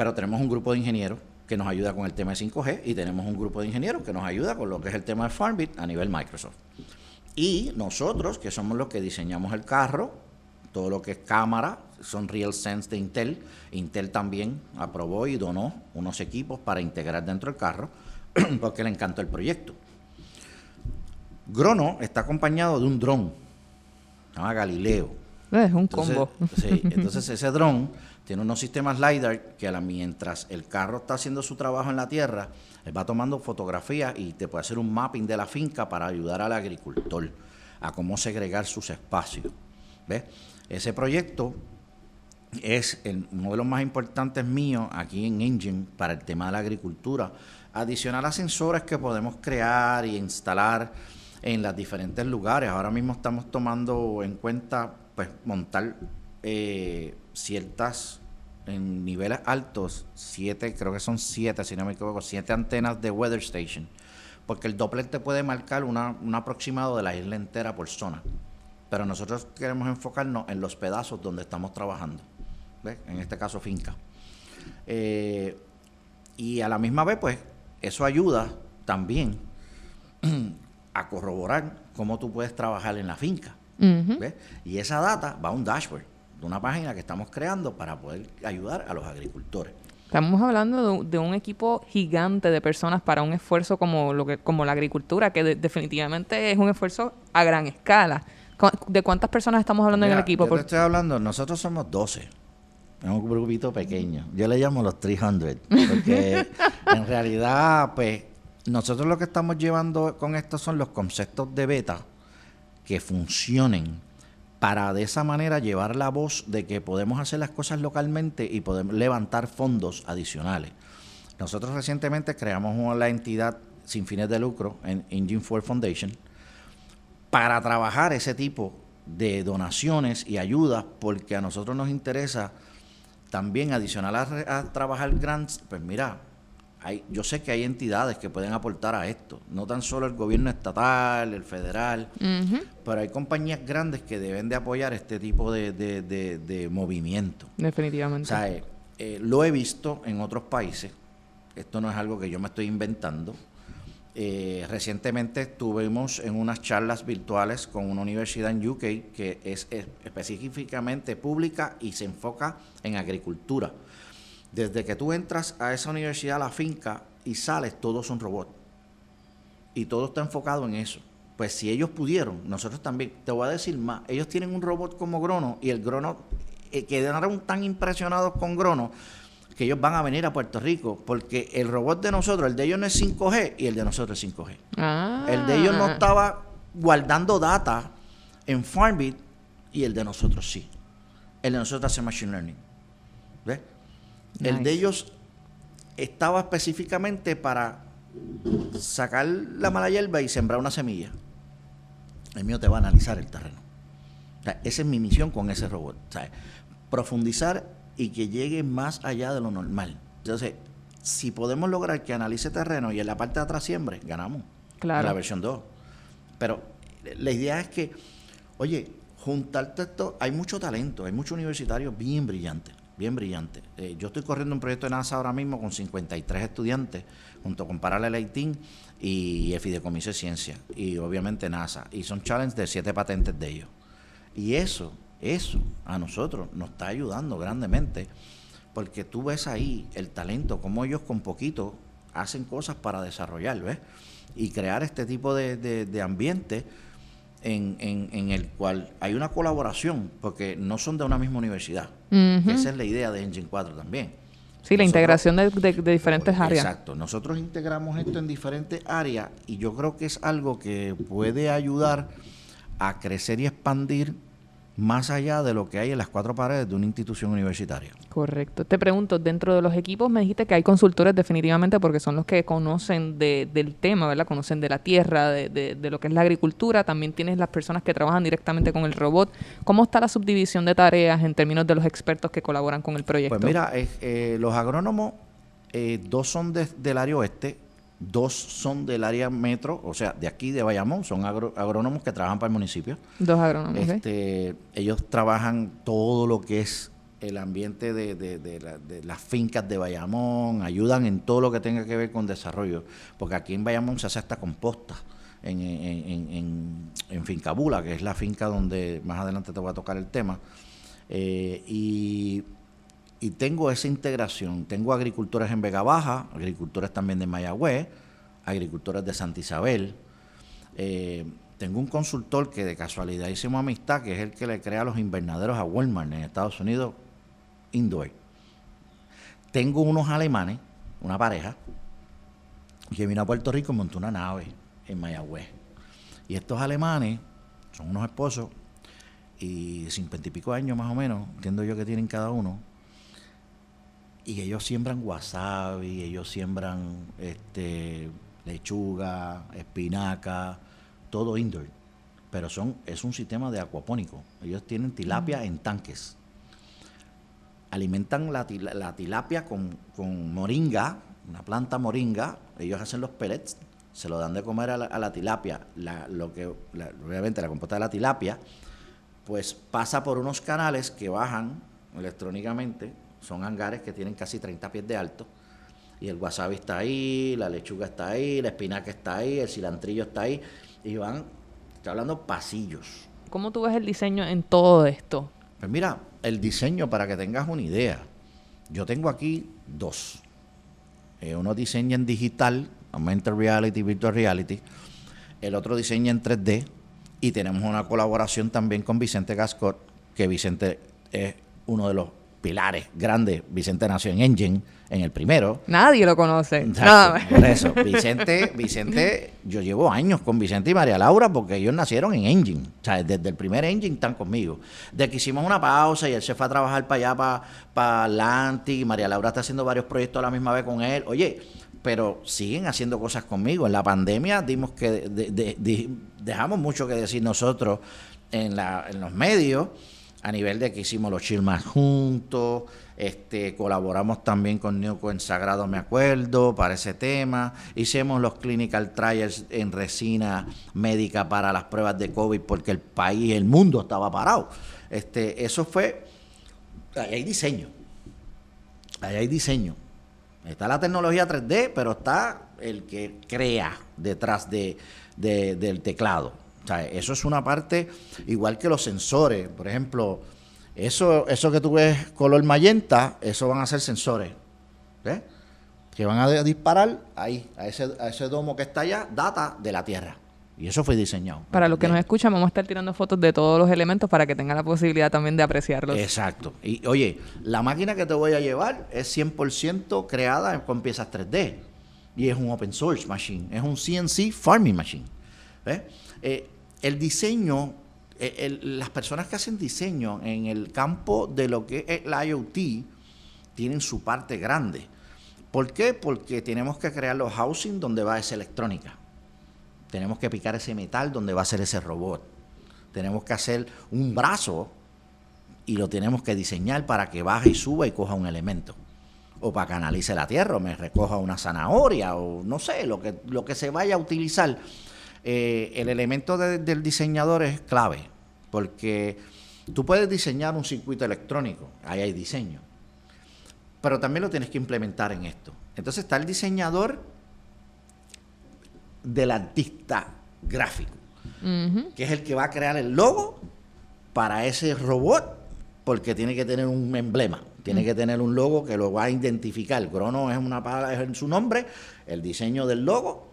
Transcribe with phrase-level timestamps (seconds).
[0.00, 2.94] pero tenemos un grupo de ingenieros que nos ayuda con el tema de 5G y
[2.94, 5.28] tenemos un grupo de ingenieros que nos ayuda con lo que es el tema de
[5.28, 6.54] FarmBit a nivel Microsoft.
[7.36, 10.14] Y nosotros, que somos los que diseñamos el carro,
[10.72, 13.42] todo lo que es cámara, son RealSense de Intel.
[13.72, 17.90] Intel también aprobó y donó unos equipos para integrar dentro del carro
[18.62, 19.74] porque le encantó el proyecto.
[21.46, 23.34] Grono está acompañado de un dron,
[24.30, 25.10] se llama Galileo.
[25.52, 26.30] Es un Entonces, combo.
[26.56, 27.90] sí, entonces ese dron
[28.30, 32.50] tiene unos sistemas LiDAR que mientras el carro está haciendo su trabajo en la tierra,
[32.84, 36.40] él va tomando fotografías y te puede hacer un mapping de la finca para ayudar
[36.40, 37.28] al agricultor
[37.80, 39.52] a cómo segregar sus espacios.
[40.06, 40.22] ¿Ves?
[40.68, 41.56] Ese proyecto
[42.62, 46.58] es uno de los más importantes míos aquí en Engine para el tema de la
[46.58, 47.32] agricultura.
[47.72, 50.92] Adicional a sensores que podemos crear y instalar
[51.42, 52.70] en los diferentes lugares.
[52.70, 55.96] Ahora mismo estamos tomando en cuenta pues montar
[56.44, 58.20] eh, ciertas
[58.66, 63.10] en niveles altos, siete, creo que son siete, si no me equivoco, siete antenas de
[63.10, 63.88] weather station,
[64.46, 68.22] porque el Doppler te puede marcar una, un aproximado de la isla entera por zona.
[68.90, 72.22] Pero nosotros queremos enfocarnos en los pedazos donde estamos trabajando.
[72.82, 72.98] ¿ves?
[73.06, 73.94] En este caso, finca.
[74.86, 75.56] Eh,
[76.36, 77.38] y a la misma vez, pues,
[77.80, 78.48] eso ayuda
[78.84, 79.38] también
[80.94, 83.54] a corroborar cómo tú puedes trabajar en la finca.
[83.78, 84.18] Ujú.
[84.18, 84.34] ¿ves?
[84.64, 88.26] Y esa data va a un dashboard de una página que estamos creando para poder
[88.44, 89.74] ayudar a los agricultores.
[90.06, 94.26] Estamos hablando de, un- de un equipo gigante de personas para un esfuerzo como lo
[94.26, 98.22] que como la agricultura, que de- definitivamente es un esfuerzo a gran escala.
[98.58, 100.44] ¿Cu- ¿De cuántas personas estamos hablando en el equipo?
[100.44, 102.20] Yo Por- te estoy hablando, nosotros somos 12.
[103.02, 104.26] Es un grupito pequeño.
[104.34, 105.56] Yo le llamo los 300,
[105.88, 106.46] porque
[106.94, 108.24] en realidad, pues,
[108.66, 112.00] nosotros lo que estamos llevando con esto son los conceptos de beta
[112.84, 114.00] que funcionen
[114.60, 118.60] para de esa manera llevar la voz de que podemos hacer las cosas localmente y
[118.60, 120.70] podemos levantar fondos adicionales.
[121.38, 126.12] Nosotros recientemente creamos la entidad sin fines de lucro en Engine 4 Foundation
[127.30, 128.74] para trabajar ese tipo
[129.06, 132.52] de donaciones y ayudas, porque a nosotros nos interesa
[133.30, 136.20] también adicional a, a trabajar grants, pues mira,
[136.82, 140.14] hay, yo sé que hay entidades que pueden aportar a esto, no tan solo el
[140.14, 142.08] gobierno estatal, el federal,
[142.84, 147.46] pero hay compañías grandes que deben de apoyar este tipo de, de- de- de movimiento.
[147.46, 148.28] O Definitivamente.
[148.28, 148.64] sea, eh,
[148.98, 150.90] eh, lo he visto en otros países,
[151.56, 153.34] esto no es algo que yo me estoy inventando.
[154.14, 158.80] Eh, recientemente estuvimos en unas charlas virtuales con una universidad en UK
[159.14, 163.72] que es, es específicamente pública y se enfoca en agricultura.
[164.52, 168.50] Desde que tú entras a esa universidad, a la finca, y sales, todos son robots.
[169.74, 171.00] Y todo está enfocado en eso.
[171.36, 173.12] Pues si ellos pudieron, nosotros también.
[173.24, 176.18] Te voy a decir más, ellos tienen un robot como Grono y el Grono
[176.72, 178.90] eh, quedaron tan impresionados con Grono
[179.56, 182.64] que ellos van a venir a Puerto Rico porque el robot de nosotros, el de
[182.64, 184.56] ellos no es 5G y el de nosotros es 5G.
[184.76, 185.26] Ah.
[185.28, 186.42] El de ellos no estaba
[186.74, 187.90] guardando data
[188.46, 189.16] en Farmbit
[189.72, 190.68] y el de nosotros sí.
[191.42, 192.69] El de nosotros hace Machine Learning.
[194.42, 195.12] El de ellos
[195.96, 197.84] estaba específicamente para
[198.78, 201.10] sacar la mala hierba y sembrar una semilla.
[202.34, 203.60] El mío te va a analizar el terreno.
[204.40, 205.96] O sea, esa es mi misión con ese robot.
[206.08, 206.30] O sea,
[206.90, 209.98] profundizar y que llegue más allá de lo normal.
[210.18, 210.54] Entonces,
[211.02, 214.42] si podemos lograr que analice terreno y en la parte de atrás siembre, ganamos.
[214.78, 215.00] Claro.
[215.00, 215.60] En la versión 2.
[216.38, 216.62] Pero
[217.18, 217.92] la idea es que,
[218.58, 223.62] oye, juntarte esto, hay mucho talento, hay muchos universitarios bien brillantes, bien brillantes.
[223.78, 227.02] Eh, yo estoy corriendo un proyecto de NASA ahora mismo con 53 estudiantes,
[227.42, 228.58] junto con Paralel 18
[229.00, 231.86] y el Fideicomiso de Ciencia, y obviamente NASA.
[231.92, 233.68] Y son challenges de siete patentes de ellos.
[234.36, 234.92] Y eso,
[235.22, 238.06] eso a nosotros nos está ayudando grandemente,
[238.74, 241.74] porque tú ves ahí el talento, como ellos con poquito
[242.12, 243.78] hacen cosas para desarrollar, ¿ves?
[244.36, 246.64] Y crear este tipo de- de ambiente
[247.42, 251.90] en, en- en el cual hay una colaboración, porque no son de una misma universidad.
[252.10, 254.12] Esa es la idea de Engine 4 también.
[254.62, 256.64] Sí, la integración de, de- de diferentes áreas.
[256.64, 256.94] Exacto.
[256.94, 262.08] Nosotros integramos esto en diferentes áreas y yo creo que es algo que puede ayudar
[262.78, 264.14] a crecer y expandir
[264.80, 267.90] más allá de lo que hay en las cuatro paredes de una institución universitaria.
[268.08, 268.64] Correcto.
[268.64, 272.24] Te pregunto, dentro de los equipos me dijiste que hay consultores definitivamente porque son los
[272.24, 274.26] que conocen de- del tema, ¿verdad?
[274.26, 276.82] Conocen de la tierra, de, de- de lo que es la agricultura.
[276.82, 279.30] También tienes las personas que trabajan directamente con el robot.
[279.64, 283.04] ¿Cómo está la subdivisión de tareas en términos de los expertos que colaboran con el
[283.04, 283.36] proyecto?
[283.38, 285.12] Pues mira, eh, eh, los agrónomos,
[285.72, 287.58] eh, dos son de- del área oeste,
[288.00, 292.12] dos son del área metro, o sea, de aquí de Bayamón, son agro- agrónomos que
[292.12, 292.96] trabajan para el municipio.
[293.18, 293.78] Dos agrónomos.
[293.88, 296.90] Este, ellos trabajan todo lo que es
[297.20, 301.52] el ambiente de, de- de la- de las fincas de Bayamón, ayudan en todo lo
[301.52, 302.84] que tenga que ver con desarrollo,
[303.18, 304.94] porque aquí en Bayamón se hace hasta composta.
[305.42, 309.72] en, en, en, en Fincabula, que es la finca donde más adelante te voy a
[309.74, 310.38] tocar el tema.
[311.08, 312.42] Eh, y,
[313.20, 314.64] y, tengo esa integración.
[314.64, 317.88] Tengo agricultores en Vega Baja, agricultores también de Mayagüez,
[318.44, 319.94] agricultores de Santa Isabel.
[320.76, 321.26] Eh,
[321.58, 324.98] tengo un consultor que de casualidad hicimos amistad, que es el que le crea los
[324.98, 326.94] invernaderos a Walmart en Estados Unidos,
[327.72, 328.10] indoor.
[329.52, 330.58] Tengo unos alemanes,
[331.02, 331.56] una pareja,
[332.94, 334.46] que vino a Puerto Rico y montó una nave
[334.86, 335.48] en Mayagüez.
[336.28, 337.20] Y estos alemanes
[337.72, 338.48] son unos esposos
[339.38, 342.58] y cincuenta y pico años más o menos, entiendo yo que tienen cada uno.
[344.24, 348.10] Y ellos siembran wasabi, ellos siembran este,
[348.44, 350.58] lechuga, espinaca,
[351.10, 351.66] todo indoor.
[352.30, 354.22] Pero son, es un sistema de acuapónico.
[354.42, 356.16] Ellos tienen tilapia en tanques.
[357.70, 360.98] Alimentan la, la tilapia con, con, moringa,
[361.28, 362.38] una planta moringa.
[362.58, 363.56] Ellos hacen los pellets,
[363.92, 365.66] se lo dan de comer a la, a la tilapia.
[365.76, 368.38] La, lo que, obviamente la compota de la tilapia,
[369.24, 371.62] pues pasa por unos canales que bajan
[371.96, 372.92] electrónicamente.
[373.20, 375.26] Son hangares que tienen casi 30 pies de alto
[376.00, 380.04] y el wasabi está ahí, la lechuga está ahí, la espinaca está ahí, el cilantrillo
[380.04, 380.40] está ahí,
[380.82, 381.24] y van,
[381.74, 383.06] estoy hablando pasillos.
[383.28, 385.30] ¿Cómo tú ves el diseño en todo esto?
[385.58, 388.00] Pues mira, el diseño, para que tengas una idea,
[388.70, 390.22] yo tengo aquí dos.
[391.20, 394.58] Eh, uno diseña en digital, augmented reality, virtual reality,
[395.42, 396.64] el otro diseña en 3D,
[397.20, 399.76] y tenemos una colaboración también con Vicente Gascot,
[400.14, 400.80] que Vicente
[401.12, 401.34] es
[401.66, 402.08] uno de los
[402.40, 403.42] pilares grandes.
[403.48, 405.60] Vicente nació en Engine, en el primero.
[405.66, 406.58] Nadie lo conoce.
[406.58, 411.74] Exacto, por eso, Vicente, Vicente, yo llevo años con Vicente y María Laura porque ellos
[411.74, 412.62] nacieron en Engine.
[412.80, 414.58] O sea, desde el primer Engine están conmigo.
[414.92, 417.42] De que hicimos una pausa y él se fue a trabajar para allá, para,
[417.72, 421.04] para Atlantic, y María Laura está haciendo varios proyectos a la misma vez con él.
[421.06, 421.40] Oye,
[421.82, 423.66] pero siguen haciendo cosas conmigo.
[423.66, 425.88] En la pandemia dimos que de, de, de,
[426.22, 427.78] dejamos mucho que decir nosotros
[428.32, 429.68] en, la, en los medios
[430.22, 432.64] a nivel de que hicimos los chilmas juntos,
[432.96, 438.92] este, colaboramos también con Neuco en Sagrado, me acuerdo, para ese tema, hicimos los clinical
[438.92, 444.10] trials en resina médica para las pruebas de COVID porque el país, el mundo estaba
[444.10, 444.50] parado.
[444.90, 446.04] Este, eso fue,
[446.94, 447.68] ahí hay diseño,
[449.00, 449.74] ahí hay diseño.
[450.44, 454.76] Está la tecnología 3D, pero está el que crea detrás de,
[455.16, 456.32] de, del teclado.
[456.70, 457.88] Sea, eso es una parte,
[458.28, 459.48] igual que los sensores.
[459.48, 460.20] Por ejemplo,
[460.76, 464.30] eso, eso que tú ves color magenta, eso van a ser sensores.
[465.02, 465.20] ¿ves?
[465.94, 469.72] Que van a disparar ahí, a ese, a ese domo que está allá, data de
[469.72, 470.16] la Tierra.
[470.56, 471.42] Y eso fue diseñado.
[471.50, 474.24] Para los que nos escuchan, vamos a estar tirando fotos de todos los elementos para
[474.24, 475.98] que tengan la posibilidad también de apreciarlos.
[475.98, 476.52] Exacto.
[476.62, 481.56] Y oye, la máquina que te voy a llevar es 100% creada con piezas 3D.
[482.14, 483.48] Y es un open source machine.
[483.50, 485.06] Es un CNC farming machine.
[485.64, 485.82] ¿Ves?
[486.22, 486.46] Eh,
[486.82, 487.74] el diseño,
[488.18, 492.84] eh, las personas que hacen diseño en el campo de lo que es el IoT
[493.54, 494.86] tienen su parte grande.
[495.50, 495.94] ¿Por qué?
[495.94, 498.96] Porque tenemos que crear los housing donde va esa electrónica.
[499.90, 502.22] Tenemos que picar ese metal donde va a ser ese robot.
[502.92, 504.70] Tenemos que hacer un brazo
[505.66, 508.74] y lo tenemos que diseñar para que baje y suba y coja un elemento.
[509.40, 513.00] O para que analice la tierra, o me recoja una zanahoria, o no sé, lo
[513.00, 514.58] que, lo que se vaya a utilizar
[515.22, 517.98] eh, el elemento de, del diseñador es clave,
[518.50, 519.18] porque
[519.74, 522.60] tú puedes diseñar un circuito electrónico, ahí hay diseño,
[523.80, 525.52] pero también lo tienes que implementar en esto.
[525.76, 527.02] Entonces está el diseñador
[529.02, 530.08] del artista
[530.42, 530.94] gráfico,
[531.42, 531.94] uh -huh.
[531.94, 533.40] que es el que va a crear el logo
[534.12, 535.38] para ese robot,
[535.84, 537.84] porque tiene que tener un emblema, tiene -huh.
[537.84, 539.86] que tener un logo que lo va a identificar.
[539.90, 541.66] Crono es una palabra es en su nombre,
[542.06, 543.29] el diseño del logo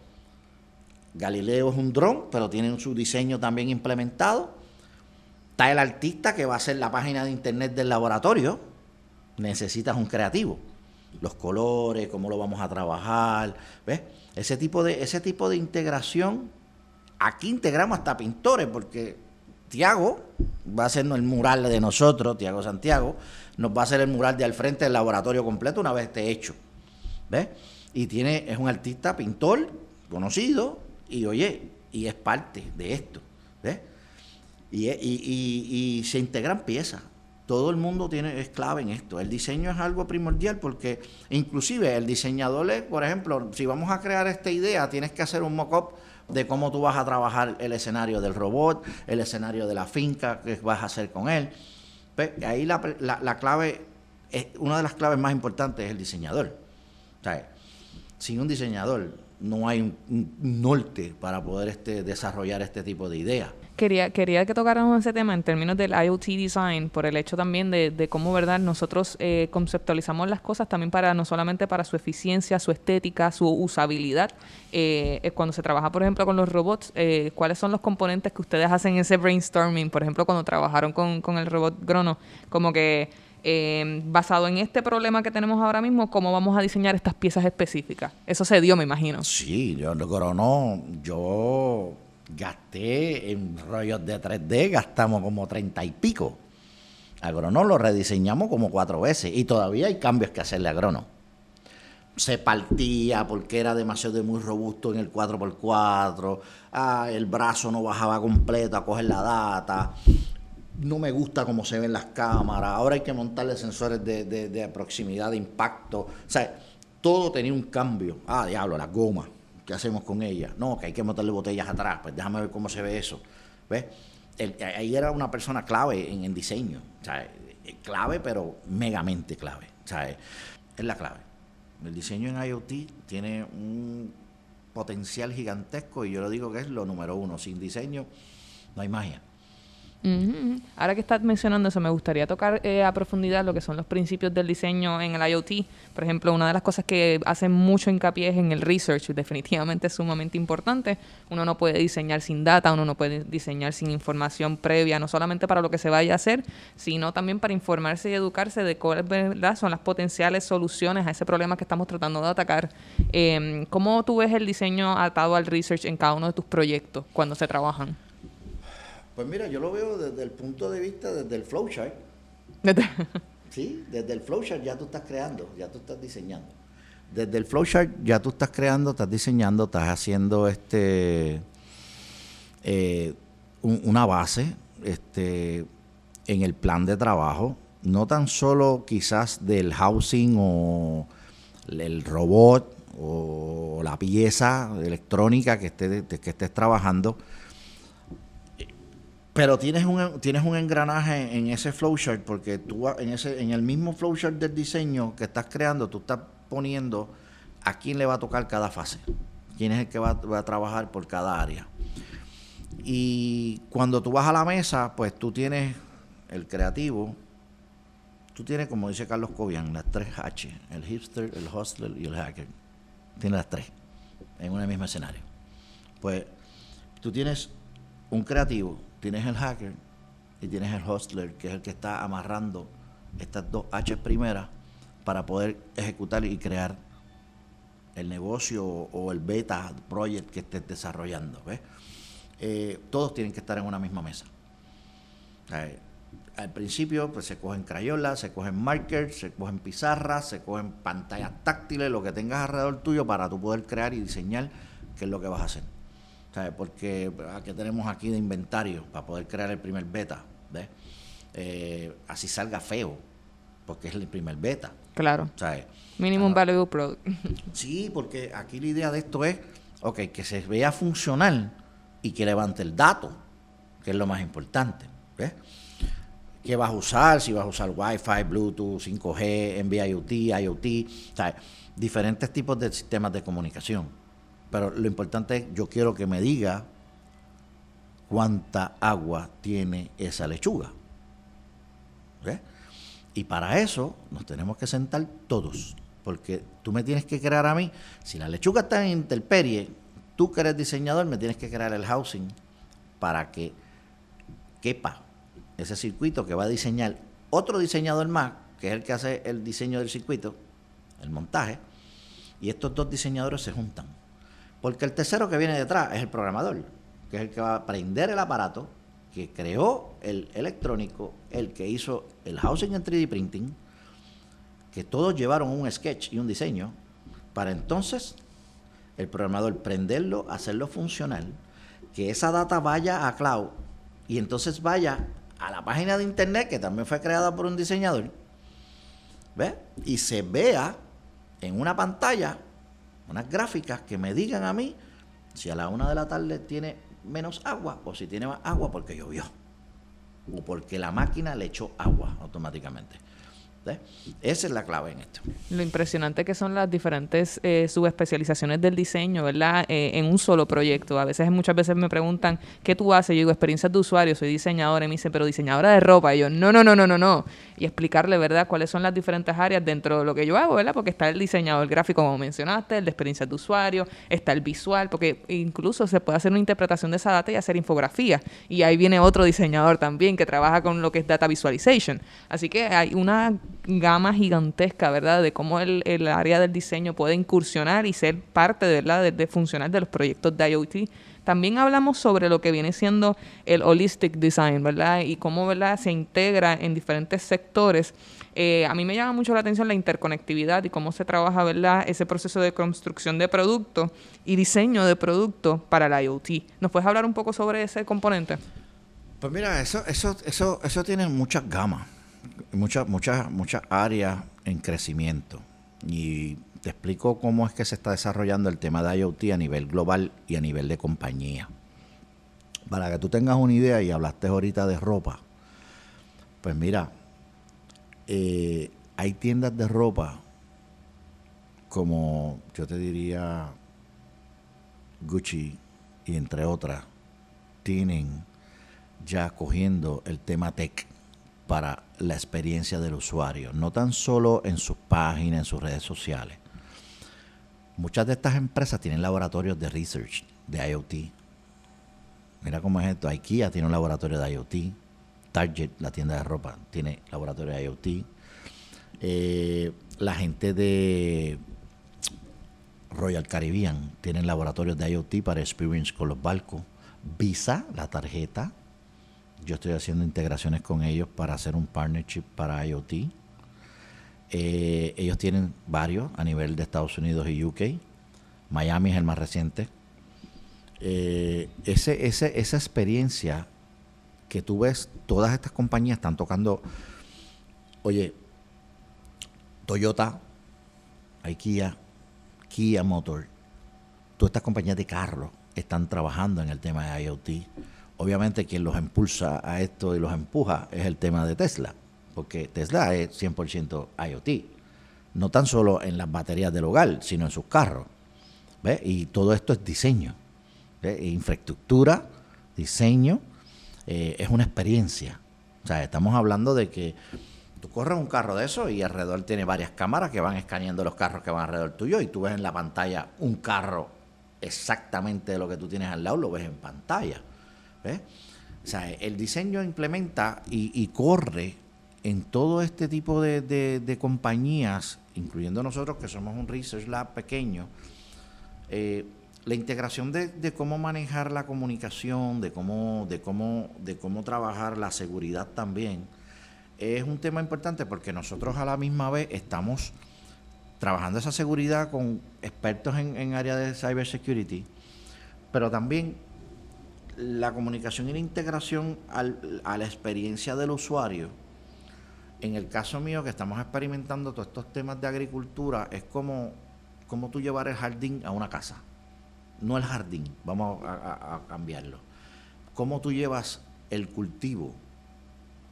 [1.17, 4.51] Galileo es un dron, pero tienen su diseño también implementado.
[5.51, 8.60] Está el artista que va a hacer la página de internet del laboratorio.
[9.38, 10.60] Necesitas un creativo.
[11.21, 13.56] Los colores, cómo lo vamos a trabajar.
[13.86, 14.01] ¿Ves?
[14.36, 16.51] Ese tipo de, ese tipo de integración.
[17.19, 19.17] Aquí integramos hasta pintores, porque
[19.69, 20.19] Tiago
[20.77, 23.15] va a hacernos el mural de nosotros, Tiago Santiago,
[23.58, 26.30] nos va a hacer el mural de al frente del laboratorio completo una vez esté
[26.30, 26.53] hecho.
[27.30, 27.47] ¿Ves?
[27.93, 29.71] Y tiene, es un artista pintor
[30.10, 33.22] conocido, y oye, y es parte de esto.
[33.63, 33.80] ¿ves?
[34.72, 37.02] Y, y, y, se integran piezas.
[37.46, 39.20] Todo el mundo tiene, es clave en esto.
[39.20, 44.02] El diseño es algo primordial porque inclusive el diseñador, es, por ejemplo, si vamos a
[44.02, 45.93] crear esta idea, tienes que hacer un mock-up
[46.28, 50.41] de cómo tú vas a trabajar el escenario del robot, el escenario de la finca,
[50.43, 51.50] qué vas a hacer con él.
[52.17, 52.32] ¿Ves?
[52.46, 53.82] Ahí la, la, la clave,
[54.30, 56.58] es, una de las claves más importantes es el diseñador.
[57.22, 57.50] O sea,
[58.17, 63.50] sin un diseñador no hay un, norte para poder este, desarrollar este tipo de ideas.
[63.76, 67.69] Quería, quería que tocáramos ese tema en términos del IoT design, por el hecho también
[67.69, 68.58] de, cómo, ¿verdad?
[68.58, 73.47] Nosotros eh, conceptualizamos las cosas también para, no solamente para su eficiencia, su estética, su
[73.47, 74.32] usabilidad.
[74.71, 76.91] Eh, eh, cuando se trabaja, por ejemplo, con los robots,
[77.36, 79.91] ¿cuáles son los componentes que ustedes hacen en ese brainstorming?
[79.91, 82.17] Por ejemplo, cuando trabajaron con, con el robot Grono,
[82.50, 83.12] como que
[84.06, 88.12] basado en este problema que tenemos ahora mismo, ¿cómo vamos a diseñar estas piezas específicas?
[88.26, 89.24] Eso se dio, me imagino.
[89.24, 91.94] Sí, yo, Grono, yo
[92.36, 96.38] gasté en rollos de 3D, gastamos como 30 y pico.
[97.22, 101.06] Agrono lo rediseñamos como cuatro veces y todavía hay cambios que hacerle a Agrono.
[102.16, 106.40] Se partía porque era demasiado muy robusto en el 4x4,
[106.72, 109.94] ah, el brazo no bajaba completo a coger la data,
[110.78, 114.68] no me gusta cómo se ven las cámaras, ahora hay que montarle sensores de, de
[114.70, 116.60] proximidad, de impacto, o sea,
[117.02, 118.18] todo tenía un cambio.
[118.28, 119.28] Ah, diablo, la goma
[119.68, 120.54] ¿qué hacemos con ella?
[120.58, 123.22] No, que hay que meterle botellas atrás, pues déjame ver cómo se ve eso.
[123.70, 123.86] ¿Ves?
[124.76, 129.68] ahí era una persona clave en el diseño, eh, clave pero megamente clave,
[130.78, 131.20] es la clave.
[131.84, 132.72] El diseño en IoT
[133.06, 134.13] tiene un
[134.74, 137.38] potencial gigantesco y yo lo digo que es lo número uno.
[137.38, 138.06] Sin diseño
[138.76, 139.22] no hay magia.
[140.78, 143.86] Ahora que estás mencionando eso, me gustaría tocar eh, a profundidad lo que son los
[143.86, 145.66] principios del diseño en el IoT.
[145.94, 149.88] Por ejemplo, una de las cosas que hacen mucho hincapié es en el research, definitivamente
[149.88, 150.98] es sumamente importante.
[151.30, 155.48] Uno no puede diseñar sin data, uno no puede diseñar sin información previa, no solamente
[155.48, 156.44] para lo que se vaya a hacer,
[156.76, 159.06] sino también para informarse y educarse de cuáles
[159.60, 162.70] son las potenciales soluciones a ese problema que estamos tratando de atacar.
[163.12, 167.04] Em, ¿Cómo tú ves el diseño atado al research en cada uno de tus proyectos
[167.14, 168.07] cuando se trabajan?
[169.17, 171.91] Pues mira, yo lo veo desde el punto de vista, desde el flowchart.
[173.49, 176.49] sí, desde el flowchart ya tú estás creando, ya tú estás diseñando.
[177.15, 181.41] Desde el flowchart ya tú estás creando, estás diseñando, estás haciendo este
[182.63, 183.15] eh,
[183.63, 184.53] una base
[184.84, 185.65] este,
[186.27, 191.08] en el plan de trabajo, no tan solo quizás del housing o
[191.67, 197.17] el robot o la pieza electrónica que, esté, que estés trabajando,
[199.38, 203.62] pero tienes un, tienes un engranaje en ese flowchart porque tú en ese en el
[203.62, 207.13] mismo flowchart del diseño que estás creando, tú estás poniendo
[207.63, 208.97] a quién le va a tocar cada fase,
[209.56, 211.67] quién es el que va, a trabajar por cada área.
[212.84, 215.76] Y cuando tú vas a la mesa, pues tú tienes
[216.30, 217.15] el creativo,
[218.34, 222.15] tú tienes, como dice Carlos Cobian, las tres H, el hipster, el hustler y el
[222.15, 222.47] hacker.
[223.19, 223.67] Tienes las tres
[224.39, 225.21] en un mismo escenario.
[226.02, 226.26] Pues
[227.02, 227.52] tú tienes
[228.10, 229.74] un creativo, tienes el hacker
[230.42, 232.68] y tienes el hostler, que es el que está amarrando
[233.20, 234.50] estas dos H primeras
[235.04, 236.78] para poder ejecutar y crear
[237.96, 241.42] el negocio o el beta project que estés desarrollando.
[241.46, 241.60] ¿ves?
[242.40, 244.26] Eh, todos tienen que estar en una misma mesa.
[246.36, 251.32] al principio pues se cogen crayolas, se cogen markers, se cogen pizarras, se cogen pantallas
[251.44, 254.50] táctiles, lo que tengas alrededor tuyo para tú poder crear y diseñar
[254.98, 255.77] qué es lo que vas a hacer.
[256.58, 257.12] Porque
[257.43, 260.23] ¿qué tenemos aquí de inventario para poder crear el primer beta?
[261.34, 262.97] Eh, así salga feo,
[263.65, 264.71] porque es el primer beta.
[264.93, 265.30] Claro.
[265.97, 267.08] Minimum Valuable Product.
[267.54, 269.38] sí, porque aquí la idea de esto es,
[269.82, 271.52] ok, que se vea funcional
[272.02, 273.15] y que levante el dato,
[273.84, 274.86] que es lo más importante.
[275.17, 275.34] ¿ves?
[276.43, 277.21] ¿Qué vas a usar?
[277.21, 280.65] Si vas a usar Wi-Fi, Bluetooth, 5G, NB-IoT, IoT,
[281.76, 283.88] diferentes tipos de sistemas de comunicación.
[284.50, 286.66] Pero lo importante es, yo quiero que me diga
[288.10, 290.72] cuánta agua tiene esa lechuga.
[293.14, 297.56] Y para eso nos tenemos que sentar todos, porque tú me tienes que crear a
[297.56, 297.72] mí,
[298.04, 299.70] si la lechuga está en intemperie,
[300.16, 302.28] tú que eres diseñador me tienes que crear el housing
[303.00, 303.54] para que
[304.62, 305.02] quepa
[305.58, 306.98] ese circuito que va a diseñar
[307.30, 310.36] otro diseñador más, que es el que hace el diseño del circuito,
[311.02, 311.58] el montaje,
[312.40, 313.97] y estos dos diseñadores se juntan
[314.62, 316.63] porque el tercero que viene detrás es el programador,
[317.10, 318.67] que es el que va a prender el aparato,
[319.13, 323.56] que creó el electrónico, el que hizo el housing en 3D printing,
[324.72, 326.72] que todos llevaron un sketch y un diseño,
[327.34, 328.15] para entonces
[328.98, 331.34] el programador prenderlo, hacerlo funcional,
[331.93, 333.48] que esa data vaya a cloud
[334.08, 335.08] y entonces vaya
[335.39, 338.12] a la página de internet que también fue creada por un diseñador,
[339.36, 339.56] ¿ve?
[339.86, 340.76] Y se vea
[341.41, 342.38] en una pantalla
[343.08, 344.76] unas gráficas que me digan a mí
[345.34, 348.72] si a la una de la tarde tiene menos agua o si tiene más agua
[348.72, 349.24] porque llovió
[350.32, 352.98] o porque la máquina le echó agua automáticamente.
[354.21, 355.21] Esa es la clave en esto.
[355.49, 359.65] Lo impresionante que son las diferentes eh, subespecializaciones del diseño, ¿verdad?
[359.67, 360.99] Eh, en un solo proyecto.
[360.99, 363.15] A veces, muchas veces me preguntan, ¿qué tú haces?
[363.15, 364.86] Yo digo, experiencias de usuario, soy diseñadora.
[364.86, 366.15] Y me dicen, pero diseñadora de ropa.
[366.15, 367.25] Y yo, no, no, no, no, no, no.
[367.58, 370.73] Y explicarle, ¿verdad?, cuáles son las diferentes áreas dentro de lo que yo hago, ¿verdad?
[370.73, 374.89] Porque está el diseñador gráfico, como mencionaste, el de experiencias de usuario, está el visual,
[374.89, 378.21] porque incluso se puede hacer una interpretación de esa data y hacer infografía.
[378.47, 382.01] Y ahí viene otro diseñador también que trabaja con lo que es data visualization.
[382.30, 383.34] Así que hay una
[383.67, 388.65] gama gigantesca, ¿verdad?, de cómo el, el área del diseño puede incursionar y ser parte,
[388.65, 390.89] ¿verdad?, de, de funcionar de los proyectos de IoT.
[391.25, 395.01] También hablamos sobre lo que viene siendo el holistic design, ¿verdad?
[395.01, 397.93] Y cómo, ¿verdad?, se integra en diferentes sectores.
[398.36, 401.84] Eh, a mí me llama mucho la atención la interconectividad y cómo se trabaja, ¿verdad?,
[401.86, 403.91] ese proceso de construcción de producto
[404.23, 406.30] y diseño de producto para la IoT.
[406.62, 408.38] ¿Nos puedes hablar un poco sobre ese componente?
[409.19, 411.97] Pues mira, eso, eso, eso, eso tiene muchas gamas
[412.52, 415.42] muchas, muchas, muchas áreas en crecimiento.
[415.86, 419.68] Y te explico cómo es que se está desarrollando el tema de IoT a nivel
[419.68, 421.50] global y a nivel de compañía.
[422.70, 425.20] Para que tú tengas una idea, y hablaste ahorita de ropa,
[426.42, 426.92] pues mira,
[428.08, 430.22] eh, hay tiendas de ropa
[431.70, 433.50] como yo te diría
[435.02, 435.58] Gucci
[436.06, 436.84] y entre otras,
[437.63, 438.24] tienen
[439.06, 440.88] ya cogiendo el tema tech
[441.48, 446.38] para la experiencia del usuario, no tan solo en sus páginas, en sus redes sociales.
[447.78, 450.94] Muchas de estas empresas tienen laboratorios de research de IoT.
[452.42, 453.08] Mira cómo es esto.
[453.08, 454.56] IKEA tiene un laboratorio de IoT.
[455.32, 457.88] Target, la tienda de ropa, tiene laboratorio de IoT.
[459.00, 461.38] Eh, la gente de
[462.90, 466.62] Royal Caribbean tienen laboratorios de IoT para experience con los barcos.
[467.18, 468.52] Visa, la tarjeta,
[469.45, 472.93] yo estoy haciendo integraciones con ellos para hacer un partnership para IoT.
[474.30, 477.62] Eh, ellos tienen varios a nivel de Estados Unidos y UK.
[478.50, 479.69] Miami es el más reciente.
[480.80, 483.47] Eh, ese, esa experiencia
[484.30, 486.62] que tú ves, todas estas compañías están tocando,
[487.84, 488.13] oye,
[489.65, 490.19] Toyota,
[491.23, 491.78] IKEA,
[492.50, 493.28] Kia Motor,
[494.17, 497.30] todas estas compañías de carros están trabajando en el tema de IoT
[497.98, 501.74] obviamente quien los impulsa a esto y los empuja es el tema de Tesla,
[502.16, 504.46] porque Tesla es 100% IoT,
[505.16, 507.88] no tan solo en las baterías del hogar, sino en sus carros.
[508.84, 510.14] Y todo esto es diseño,
[510.84, 512.06] infraestructura,
[512.56, 513.22] diseño,
[513.86, 515.20] eh, es una experiencia.
[515.64, 516.94] O sea, estamos hablando de que
[517.62, 520.96] tú corres un carro de eso y alrededor tiene varias cámaras que van escaneando los
[520.96, 523.90] carros que van alrededor tuyo y tú ves en la pantalla un carro
[524.42, 527.22] exactamente de lo que tú tienes al lado, lo ves en pantalla.
[527.84, 531.56] O sea, el diseño implementa y, corre
[532.04, 537.68] en todo este tipo de, compañías, incluyendo nosotros que somos un research lab pequeño,
[538.70, 539.06] eh,
[539.46, 544.92] la integración de, cómo manejar la comunicación, de cómo, de cómo, de cómo trabajar la
[544.92, 546.06] seguridad también,
[546.78, 549.94] es un tema importante porque nosotros a la misma vez estamos
[550.80, 554.66] trabajando esa seguridad con expertos en, en área de cybersecurity,
[555.54, 556.18] pero también
[557.17, 561.30] la comunicación y la integración a la experiencia del usuario,
[562.41, 566.51] en el caso mío que estamos experimentando todos estos temas de agricultura, es como,
[567.08, 568.77] como tú llevar el jardín a una casa.
[569.60, 571.97] No el jardín, vamos a, cambiarlo.
[572.75, 574.75] Cómo tú llevas el cultivo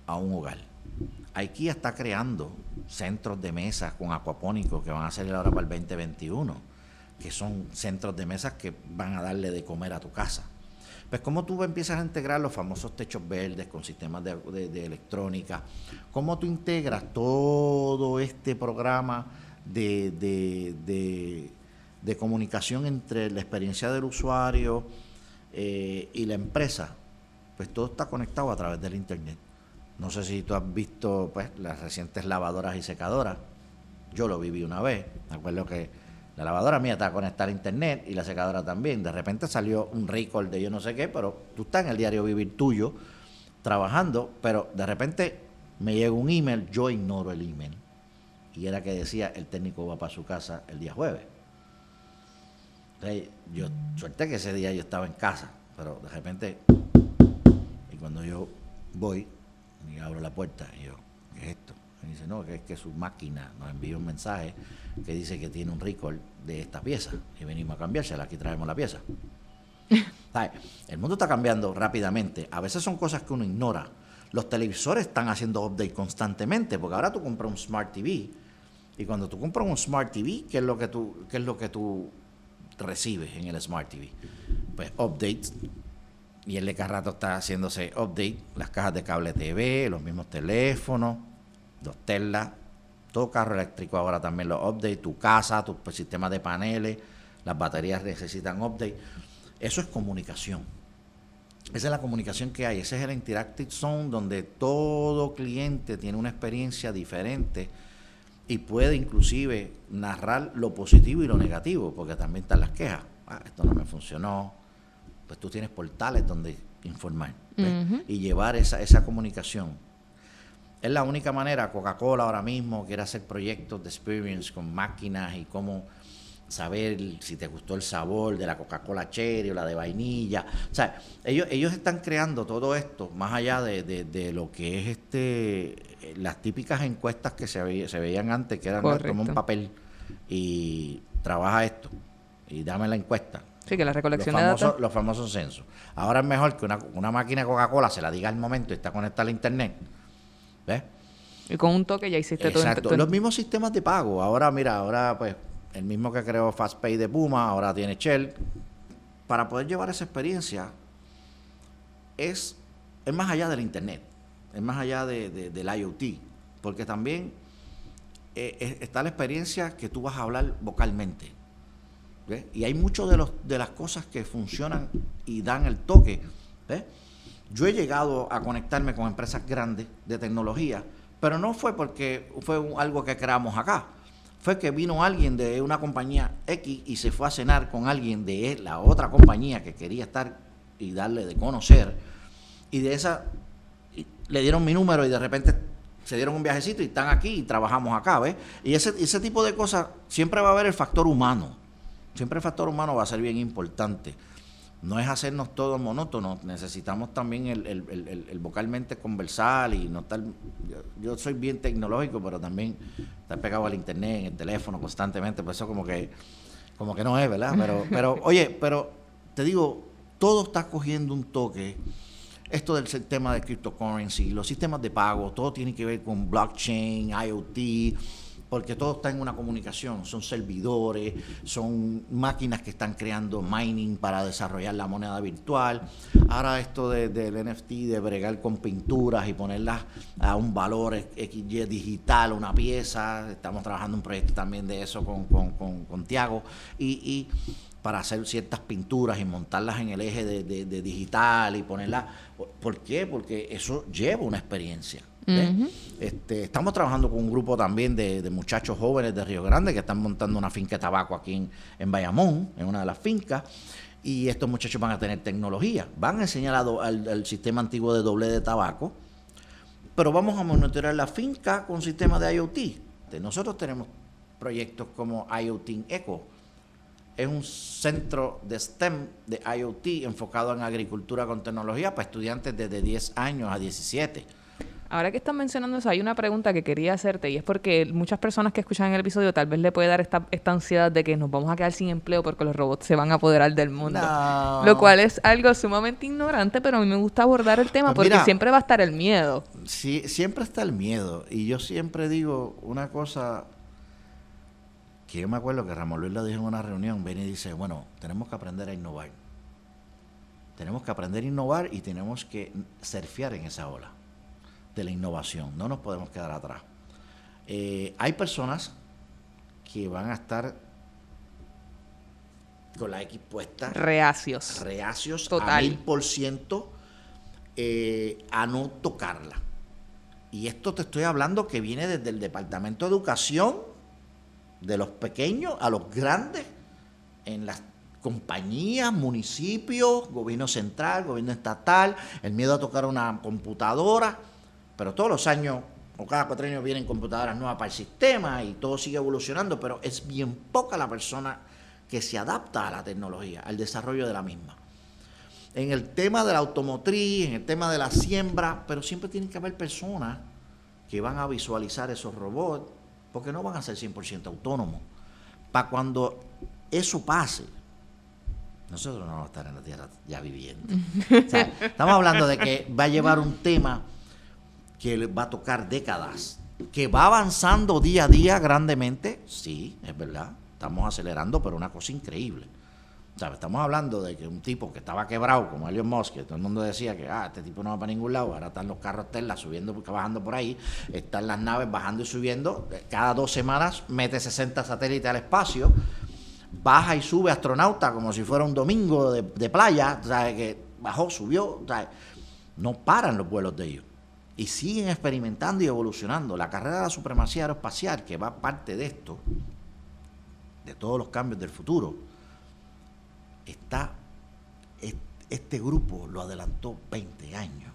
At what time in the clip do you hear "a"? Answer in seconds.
0.07-0.15, 5.03-5.11, 9.15-9.21, 9.93-9.99, 11.97-12.03, 28.51-28.57, 37.49-37.53, 67.75-67.79, 72.51-72.59, 149.29-149.31, 170.15-170.21, 178.31-178.41, 187.27-187.31, 200.49-200.51, 203.01-203.07, 240.19-240.35, 264.91-264.99, 266.19-266.23, 270.37-270.43, 283.51-283.57, 291.49-291.55, 293.11-293.15, 296.77-296.79, 298.57-298.59, 308.69-308.73, 311.23-311.27, 320.11-320.15, 325.49-325.61, 328.31-328.45, 335.61-335.69, 342.53-342.59, 352.67-352.71, 361.17-361.27, 363.55-363.61, 369.23-369.27, 372.85-372.87, 375.23-375.29, 378.05-378.07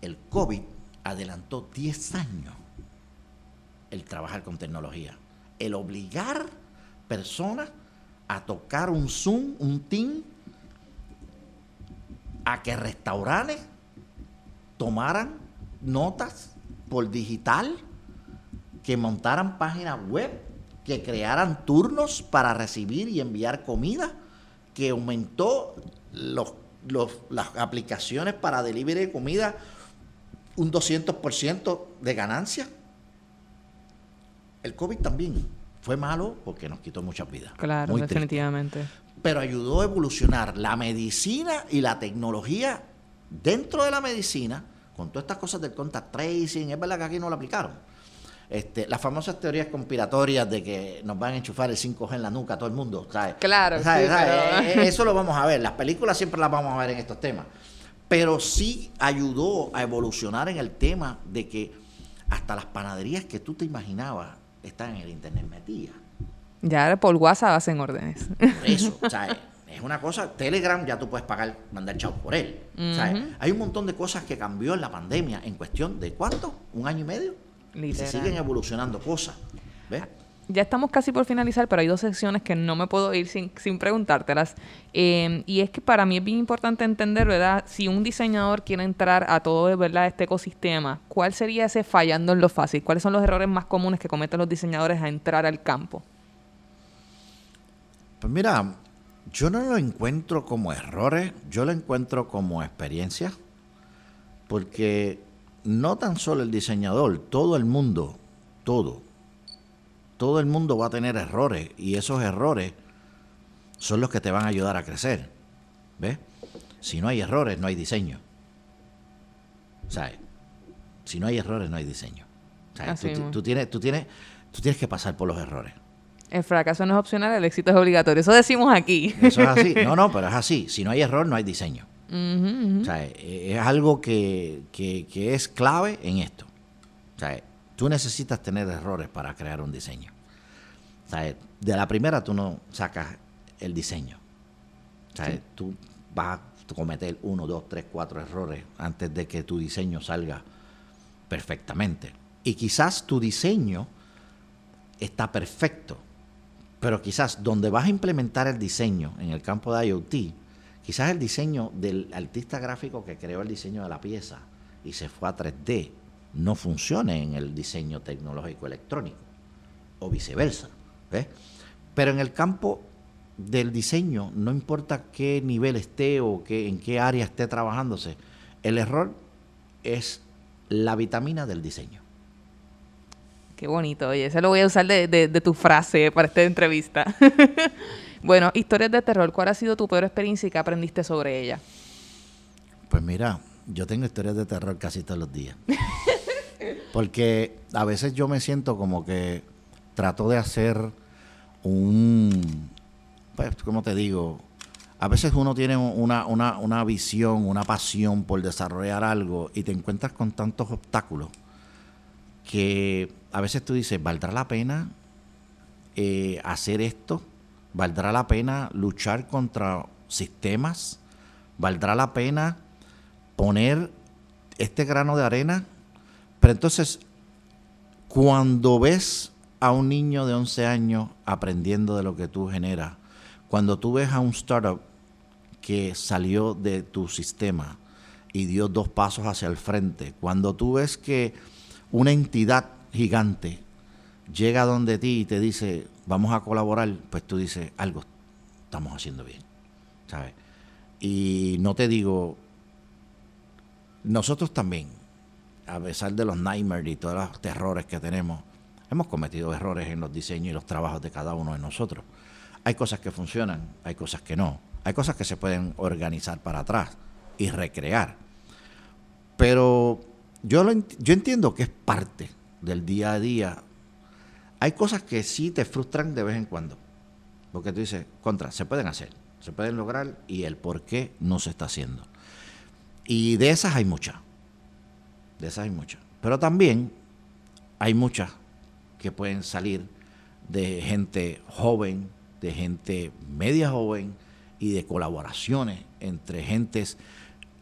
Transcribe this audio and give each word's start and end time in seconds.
el 0.00 0.16
COVID 0.30 0.62
adelantó 1.02 1.68
10 1.74 2.14
años 2.14 2.54
el 3.90 4.04
trabajar 4.04 4.42
con 4.42 4.58
tecnología. 4.58 5.16
El 5.58 5.74
obligar 5.74 6.46
personas 7.08 7.70
a 8.28 8.44
tocar 8.44 8.90
un 8.90 9.08
Zoom, 9.08 9.54
un 9.58 9.80
Team, 9.80 10.22
a 12.44 12.62
que 12.62 12.76
restaurantes 12.76 13.60
tomaran 14.76 15.38
notas 15.80 16.50
por 16.88 17.10
digital, 17.10 17.76
que 18.82 18.96
montaran 18.96 19.58
páginas 19.58 19.98
web 20.08 20.46
que 20.84 21.02
crearan 21.02 21.64
turnos 21.66 22.22
para 22.22 22.54
recibir 22.54 23.08
y 23.08 23.20
enviar 23.20 23.64
comida, 23.64 24.12
que 24.72 24.90
aumentó 24.90 25.74
los, 26.12 26.54
las 27.28 27.56
aplicaciones 27.56 28.34
para 28.34 28.62
delivery 28.62 29.00
de 29.00 29.12
comida 29.12 29.56
un 30.54 30.70
200% 30.70 31.80
de 32.00 32.14
ganancia. 32.14 32.68
El 34.62 34.76
COVID 34.76 34.98
también 34.98 35.46
fue 35.80 35.96
malo 35.96 36.36
porque 36.44 36.68
nos 36.68 36.78
quitó 36.78 37.02
muchas 37.02 37.30
vidas. 37.30 37.52
Claro, 37.56 37.96
definitivamente. 37.96 38.86
Pero 39.22 39.40
ayudó 39.40 39.80
a 39.80 39.84
evolucionar 39.84 40.56
la 40.56 40.76
medicina 40.76 41.64
y 41.68 41.80
la 41.80 41.98
tecnología 41.98 42.82
dentro 43.30 43.84
de 43.84 43.90
la 43.90 44.00
medicina, 44.00 44.64
con 44.96 45.10
todas 45.10 45.24
estas 45.24 45.38
cosas 45.38 45.60
del 45.60 45.74
contact 45.74 46.12
tracing, 46.12 46.70
es 46.70 46.80
verdad 46.80 46.98
que 46.98 47.04
aquí 47.04 47.18
no 47.18 47.28
lo 47.28 47.36
aplicaron 47.36 47.72
este, 48.48 48.86
las 48.86 49.00
famosas 49.00 49.40
teorías 49.40 49.66
conspiratorias 49.66 50.48
de 50.48 50.62
que 50.62 51.00
nos 51.04 51.18
van 51.18 51.34
a 51.34 51.36
enchufar 51.36 51.70
el 51.70 51.76
5G 51.76 52.14
en 52.14 52.22
la 52.22 52.30
nuca 52.30 52.54
a 52.54 52.58
todo 52.58 52.68
el 52.68 52.74
mundo. 52.74 53.06
Claro, 53.08 53.76
eh, 53.76 54.72
eh, 54.76 54.88
Eso 54.88 55.04
lo 55.04 55.14
vamos 55.14 55.36
a 55.36 55.46
ver. 55.46 55.60
Las 55.60 55.72
películas 55.72 56.16
siempre 56.16 56.40
las 56.40 56.50
vamos 56.50 56.72
a 56.72 56.76
ver 56.76 56.90
en 56.90 56.98
estos 56.98 57.18
temas. 57.18 57.46
Pero 58.08 58.38
sí 58.38 58.92
ayudó 59.00 59.74
a 59.74 59.82
evolucionar 59.82 60.48
en 60.48 60.58
el 60.58 60.70
tema 60.70 61.18
de 61.24 61.48
que 61.48 61.74
hasta 62.30 62.54
las 62.54 62.66
panaderías 62.66 63.24
que 63.24 63.40
tú 63.40 63.54
te 63.54 63.64
imaginabas 63.64 64.36
están 64.62 64.94
en 64.96 65.02
el 65.02 65.08
Internet 65.10 65.46
metidas. 65.48 65.96
Ya 66.62 66.96
por 66.96 67.16
WhatsApp 67.16 67.56
hacen 67.56 67.80
órdenes. 67.80 68.28
eso, 68.64 68.98
es 69.76 69.82
una 69.82 70.00
cosa, 70.00 70.32
Telegram 70.32 70.84
ya 70.86 70.98
tú 70.98 71.08
puedes 71.08 71.26
pagar, 71.26 71.56
mandar 71.72 71.96
chao 71.96 72.12
por 72.12 72.34
él. 72.34 72.60
Hay 73.38 73.50
un 73.50 73.58
montón 73.58 73.86
de 73.86 73.94
cosas 73.94 74.24
que 74.24 74.38
cambió 74.38 74.74
en 74.74 74.80
la 74.80 74.90
pandemia 74.90 75.40
en 75.44 75.54
cuestión 75.54 76.00
de 76.00 76.12
cuánto, 76.12 76.54
un 76.72 76.88
año 76.88 77.00
y 77.00 77.04
medio. 77.04 77.34
Se 77.94 78.06
siguen 78.06 78.36
evolucionando 78.36 78.98
cosas. 78.98 79.36
¿Ves? 79.90 80.02
Ya 80.48 80.62
estamos 80.62 80.90
casi 80.90 81.10
por 81.10 81.24
finalizar, 81.24 81.66
pero 81.66 81.80
hay 81.80 81.88
dos 81.88 82.00
secciones 82.00 82.40
que 82.40 82.54
no 82.54 82.76
me 82.76 82.86
puedo 82.86 83.12
ir 83.12 83.26
sin, 83.26 83.50
sin 83.56 83.78
preguntártelas. 83.78 84.54
Em, 84.92 85.42
y 85.44 85.60
es 85.60 85.70
que 85.70 85.80
para 85.80 86.06
mí 86.06 86.18
es 86.18 86.24
bien 86.24 86.38
importante 86.38 86.84
entender, 86.84 87.26
¿verdad? 87.26 87.64
Si 87.66 87.88
un 87.88 88.04
diseñador 88.04 88.62
quiere 88.62 88.84
entrar 88.84 89.26
a 89.28 89.40
todo, 89.40 89.76
¿verdad? 89.76 90.06
Este 90.06 90.24
ecosistema, 90.24 91.00
¿cuál 91.08 91.34
sería 91.34 91.64
ese 91.64 91.82
fallando 91.82 92.32
en 92.32 92.40
lo 92.40 92.48
fácil? 92.48 92.82
¿Cuáles 92.84 93.02
son 93.02 93.12
los 93.12 93.24
errores 93.24 93.48
más 93.48 93.64
comunes 93.64 93.98
que 93.98 94.08
cometen 94.08 94.38
los 94.38 94.48
diseñadores 94.48 95.02
a 95.02 95.08
entrar 95.08 95.46
al 95.46 95.62
campo? 95.62 96.02
Pues 98.20 98.32
mira, 98.32 98.76
yo 99.32 99.50
no 99.50 99.60
lo 99.60 99.76
encuentro 99.76 100.44
como 100.44 100.72
errores, 100.72 101.32
yo 101.50 101.64
lo 101.64 101.72
encuentro 101.72 102.28
como 102.28 102.62
experiencia, 102.62 103.32
porque 104.48 105.20
no 105.64 105.96
tan 105.96 106.16
solo 106.16 106.42
el 106.42 106.50
diseñador, 106.50 107.18
todo 107.18 107.56
el 107.56 107.64
mundo, 107.64 108.18
todo, 108.64 109.02
todo 110.16 110.40
el 110.40 110.46
mundo 110.46 110.78
va 110.78 110.86
a 110.86 110.90
tener 110.90 111.16
errores 111.16 111.70
y 111.76 111.96
esos 111.96 112.22
errores 112.22 112.72
son 113.78 114.00
los 114.00 114.10
que 114.10 114.20
te 114.20 114.30
van 114.30 114.44
a 114.44 114.48
ayudar 114.48 114.76
a 114.76 114.84
crecer. 114.84 115.30
¿Ves? 115.98 116.18
Si 116.80 117.00
no 117.00 117.08
hay 117.08 117.20
errores, 117.20 117.58
no 117.58 117.66
hay 117.66 117.74
diseño. 117.74 118.18
¿Sabes? 119.88 120.18
Si 121.04 121.20
no 121.20 121.26
hay 121.26 121.38
errores, 121.38 121.70
no 121.70 121.76
hay 121.76 121.84
diseño. 121.84 122.24
Tú, 123.30 123.42
tienes, 123.42 123.70
tú, 123.70 123.80
tienes, 123.80 124.06
tú 124.52 124.60
tienes 124.60 124.78
que 124.78 124.88
pasar 124.88 125.16
por 125.16 125.28
los 125.28 125.38
errores. 125.38 125.72
El 126.30 126.42
fracaso 126.42 126.84
no 126.86 126.94
es 126.94 127.00
opcional, 127.00 127.32
el 127.32 127.44
éxito 127.44 127.70
es 127.70 127.76
obligatorio. 127.76 128.20
Eso 128.20 128.32
decimos 128.32 128.74
aquí. 128.74 129.14
Eso 129.22 129.42
es 129.42 129.48
así. 129.48 129.74
No, 129.84 129.94
no, 129.94 130.10
pero 130.12 130.28
es 130.28 130.34
así. 130.34 130.68
Si 130.68 130.82
no 130.82 130.90
hay 130.90 131.02
error, 131.02 131.26
no 131.26 131.36
hay 131.36 131.44
diseño. 131.44 131.86
O 132.08 132.84
sea, 132.84 133.04
e, 133.04 133.54
es 133.54 133.60
algo 133.60 134.00
que, 134.00 134.62
es 134.72 135.48
clave 135.48 135.98
en 136.02 136.18
esto. 136.18 136.46
O 137.16 137.18
sea, 137.18 137.40
tú 137.74 137.88
necesitas 137.88 138.42
tener 138.42 138.68
errores 138.68 139.08
para 139.08 139.34
crear 139.34 139.60
un 139.60 139.72
diseño. 139.72 140.12
O 141.06 141.10
sea, 141.10 141.22
de 141.60 141.76
la 141.76 141.86
primera 141.86 142.22
tú 142.22 142.34
no 142.34 142.60
sacas 142.70 143.08
el 143.60 143.74
diseño. 143.74 144.18
O 145.12 145.16
sea, 145.16 145.40
tú 145.54 145.74
vas 146.14 146.38
a 146.38 146.74
cometer 146.74 147.18
uno, 147.22 147.46
dos, 147.46 147.68
tres, 147.68 147.86
cuatro 147.90 148.20
errores 148.20 148.64
antes 148.78 149.12
de 149.14 149.26
que 149.26 149.42
tu 149.42 149.58
diseño 149.58 150.00
salga 150.00 150.42
perfectamente. 151.28 152.12
Y 152.44 152.54
quizás 152.54 153.06
tu 153.06 153.18
diseño 153.18 153.88
está 155.00 155.30
perfecto, 155.32 155.98
pero 156.86 157.02
quizás 157.02 157.42
donde 157.42 157.68
vas 157.68 157.86
a 157.86 157.88
implementar 157.88 158.46
el 158.46 158.60
diseño 158.60 159.12
en 159.18 159.30
el 159.30 159.42
campo 159.42 159.74
de 159.74 159.88
IoT, 159.88 160.14
Quizás 160.84 161.10
el 161.10 161.18
diseño 161.18 161.72
del 161.74 162.08
artista 162.14 162.60
gráfico 162.60 163.04
que 163.04 163.16
creó 163.16 163.42
el 163.42 163.48
diseño 163.48 163.82
de 163.82 163.88
la 163.88 164.00
pieza 164.00 164.38
y 164.84 164.92
se 164.92 165.08
fue 165.08 165.28
a 165.28 165.36
3D 165.36 165.90
no 166.34 166.54
funcione 166.54 167.20
en 167.20 167.34
el 167.34 167.56
diseño 167.56 168.02
tecnológico 168.02 168.68
electrónico 168.68 169.16
o 169.98 170.08
viceversa. 170.08 170.68
Pero 171.92 172.12
en 172.12 172.20
el 172.20 172.32
campo 172.32 172.80
del 173.36 173.72
diseño, 173.72 174.30
no 174.36 174.52
importa 174.52 175.06
qué 175.10 175.42
nivel 175.44 175.74
esté 175.74 176.20
o 176.20 176.44
qué, 176.44 176.68
en 176.68 176.78
qué 176.78 177.00
área 177.00 177.24
esté 177.24 177.48
trabajándose, 177.48 178.16
el 178.62 178.78
error 178.78 179.12
es 179.82 180.22
la 180.68 180.94
vitamina 180.94 181.46
del 181.46 181.62
diseño. 181.62 182.05
Qué 183.56 183.66
bonito, 183.66 184.10
oye, 184.10 184.26
eso 184.26 184.40
lo 184.40 184.50
voy 184.50 184.60
a 184.60 184.66
usar 184.66 184.86
de, 184.86 185.08
de 185.08 185.40
tu 185.40 185.54
frase 185.54 186.12
para 186.12 186.28
esta 186.28 186.42
entrevista. 186.42 187.04
Bueno, 188.26 188.50
historias 188.54 188.90
de 188.90 189.02
terror, 189.02 189.32
¿cuál 189.32 189.46
ha 189.46 189.54
sido 189.54 189.76
tu 189.76 189.86
peor 189.86 190.02
experiencia 190.02 190.48
y 190.48 190.50
qué 190.50 190.58
aprendiste 190.58 191.04
sobre 191.04 191.40
ella? 191.40 191.60
Pues 192.88 193.00
mira, 193.00 193.38
yo 193.68 193.86
tengo 193.86 194.04
historias 194.04 194.34
de 194.34 194.46
terror 194.46 194.76
casi 194.78 195.04
todos 195.04 195.20
los 195.20 195.32
días. 195.32 195.56
Porque 196.92 197.56
a 197.72 197.84
veces 197.84 198.14
yo 198.14 198.26
me 198.26 198.40
siento 198.40 198.76
como 198.76 199.04
que 199.04 199.44
trato 199.94 200.28
de 200.28 200.38
hacer 200.38 200.90
un, 201.62 202.68
pues, 203.36 203.54
¿cómo 203.64 203.82
te 203.82 203.94
digo? 203.94 204.40
A 204.98 205.06
veces 205.06 205.32
uno 205.34 205.54
tiene 205.54 205.76
una, 205.76 206.26
una, 206.26 206.58
una 206.58 206.82
visión, 206.82 207.46
una 207.46 207.62
pasión 207.62 208.24
por 208.24 208.42
desarrollar 208.42 209.04
algo 209.04 209.52
y 209.54 209.62
te 209.62 209.70
encuentras 209.70 210.10
con 210.10 210.32
tantos 210.32 210.68
obstáculos 210.70 211.28
que 212.46 213.12
a 213.32 213.40
veces 213.40 213.64
tú 213.64 213.74
dices, 213.74 214.02
¿valdrá 214.02 214.32
la 214.32 214.48
pena 214.48 214.88
eh, 215.96 216.40
hacer 216.44 216.80
esto? 216.80 217.20
¿Valdrá 217.74 218.12
la 218.12 218.26
pena 218.26 218.70
luchar 218.72 219.26
contra 219.26 219.86
sistemas? 220.08 221.00
¿Valdrá 221.58 221.94
la 221.94 222.14
pena 222.14 222.56
poner 223.34 223.90
este 224.58 224.84
grano 224.84 225.16
de 225.16 225.24
arena? 225.24 225.64
Pero 226.40 226.52
entonces, 226.52 227.00
cuando 228.08 228.78
ves 228.78 229.32
a 229.60 229.72
un 229.72 229.88
niño 229.88 230.26
de 230.26 230.34
11 230.34 230.66
años 230.66 231.10
aprendiendo 231.24 231.96
de 231.96 232.02
lo 232.02 232.14
que 232.16 232.28
tú 232.28 232.48
generas, 232.48 232.94
cuando 233.48 233.78
tú 233.78 233.94
ves 233.94 234.12
a 234.12 234.20
un 234.20 234.30
startup 234.30 234.80
que 235.60 235.94
salió 235.94 236.54
de 236.54 236.82
tu 236.82 237.08
sistema 237.08 237.78
y 238.32 238.46
dio 238.46 238.68
dos 238.68 238.88
pasos 238.88 239.26
hacia 239.26 239.48
el 239.48 239.56
frente, 239.56 240.14
cuando 240.20 240.54
tú 240.54 240.74
ves 240.74 240.96
que 240.96 241.34
una 241.92 242.12
entidad 242.12 242.70
gigante 242.92 243.60
llega 244.32 244.64
donde 244.64 244.98
ti 244.98 245.20
y 245.20 245.24
te 245.24 245.40
dice, 245.40 245.86
vamos 246.06 246.32
a 246.32 246.40
colaborar, 246.40 246.92
pues 247.10 247.22
tú 247.22 247.36
dices, 247.36 247.72
algo 247.76 248.02
estamos 248.64 248.92
haciendo 248.92 249.24
bien, 249.24 249.40
¿sabes? 250.06 250.32
Y 251.00 251.56
no 251.60 251.74
te 251.74 251.88
digo, 251.88 252.36
nosotros 254.04 254.52
también, 254.52 254.88
a 255.66 255.78
pesar 255.80 256.12
de 256.12 256.24
los 256.24 256.36
nightmares 256.36 256.86
y 256.92 256.96
todos 256.96 257.14
los 257.14 257.40
terrores 257.40 257.86
que 257.86 258.00
tenemos, 258.00 258.40
hemos 258.90 259.06
cometido 259.06 259.52
errores 259.52 259.88
en 259.88 260.00
los 260.00 260.12
diseños 260.12 260.48
y 260.48 260.52
los 260.52 260.66
trabajos 260.66 261.02
de 261.02 261.10
cada 261.10 261.34
uno 261.34 261.52
de 261.52 261.58
nosotros. 261.58 262.04
Hay 262.64 262.74
cosas 262.74 263.00
que 263.00 263.10
funcionan, 263.10 263.68
hay 263.84 263.94
cosas 263.94 264.22
que 264.22 264.36
no, 264.36 264.58
hay 264.84 264.94
cosas 264.94 265.16
que 265.16 265.24
se 265.24 265.36
pueden 265.36 265.74
organizar 265.76 266.38
para 266.38 266.60
atrás 266.60 266.96
y 267.38 267.50
recrear. 267.50 268.16
Pero 269.36 270.00
yo, 270.46 270.64
lo, 270.64 270.72
yo 270.98 271.12
entiendo 271.12 271.54
que 271.54 271.64
es 271.64 271.68
parte 271.68 272.30
del 272.60 272.86
día 272.86 273.12
a 273.12 273.20
día. 273.20 273.62
Hay 274.60 274.72
cosas 274.72 275.02
que 275.02 275.22
sí 275.22 275.50
te 275.50 275.64
frustran 275.64 276.14
de 276.14 276.22
vez 276.22 276.36
en 276.36 276.46
cuando. 276.46 276.76
Porque 277.52 277.72
tú 277.72 277.80
dices, 277.80 278.06
contra, 278.22 278.50
se 278.50 278.66
pueden 278.66 278.86
hacer, 278.86 279.10
se 279.40 279.52
pueden 279.52 279.76
lograr 279.76 280.18
y 280.26 280.44
el 280.44 280.56
por 280.56 280.82
qué 280.82 281.12
no 281.20 281.38
se 281.38 281.50
está 281.50 281.66
haciendo. 281.66 282.02
Y 283.06 283.36
de 283.36 283.50
esas 283.50 283.76
hay 283.76 283.84
muchas. 283.84 284.16
De 285.38 285.48
esas 285.48 285.64
hay 285.64 285.70
muchas. 285.70 286.00
Pero 286.20 286.38
también 286.38 286.92
hay 287.78 287.94
muchas 287.94 288.32
que 288.98 289.12
pueden 289.12 289.42
salir 289.42 289.86
de 290.48 290.80
gente 290.82 291.40
joven, 291.48 292.08
de 292.40 292.52
gente 292.52 293.12
media 293.36 293.70
joven 293.70 294.14
y 294.58 294.72
de 294.72 294.84
colaboraciones 294.84 295.80
entre 296.00 296.42
gentes 296.42 296.96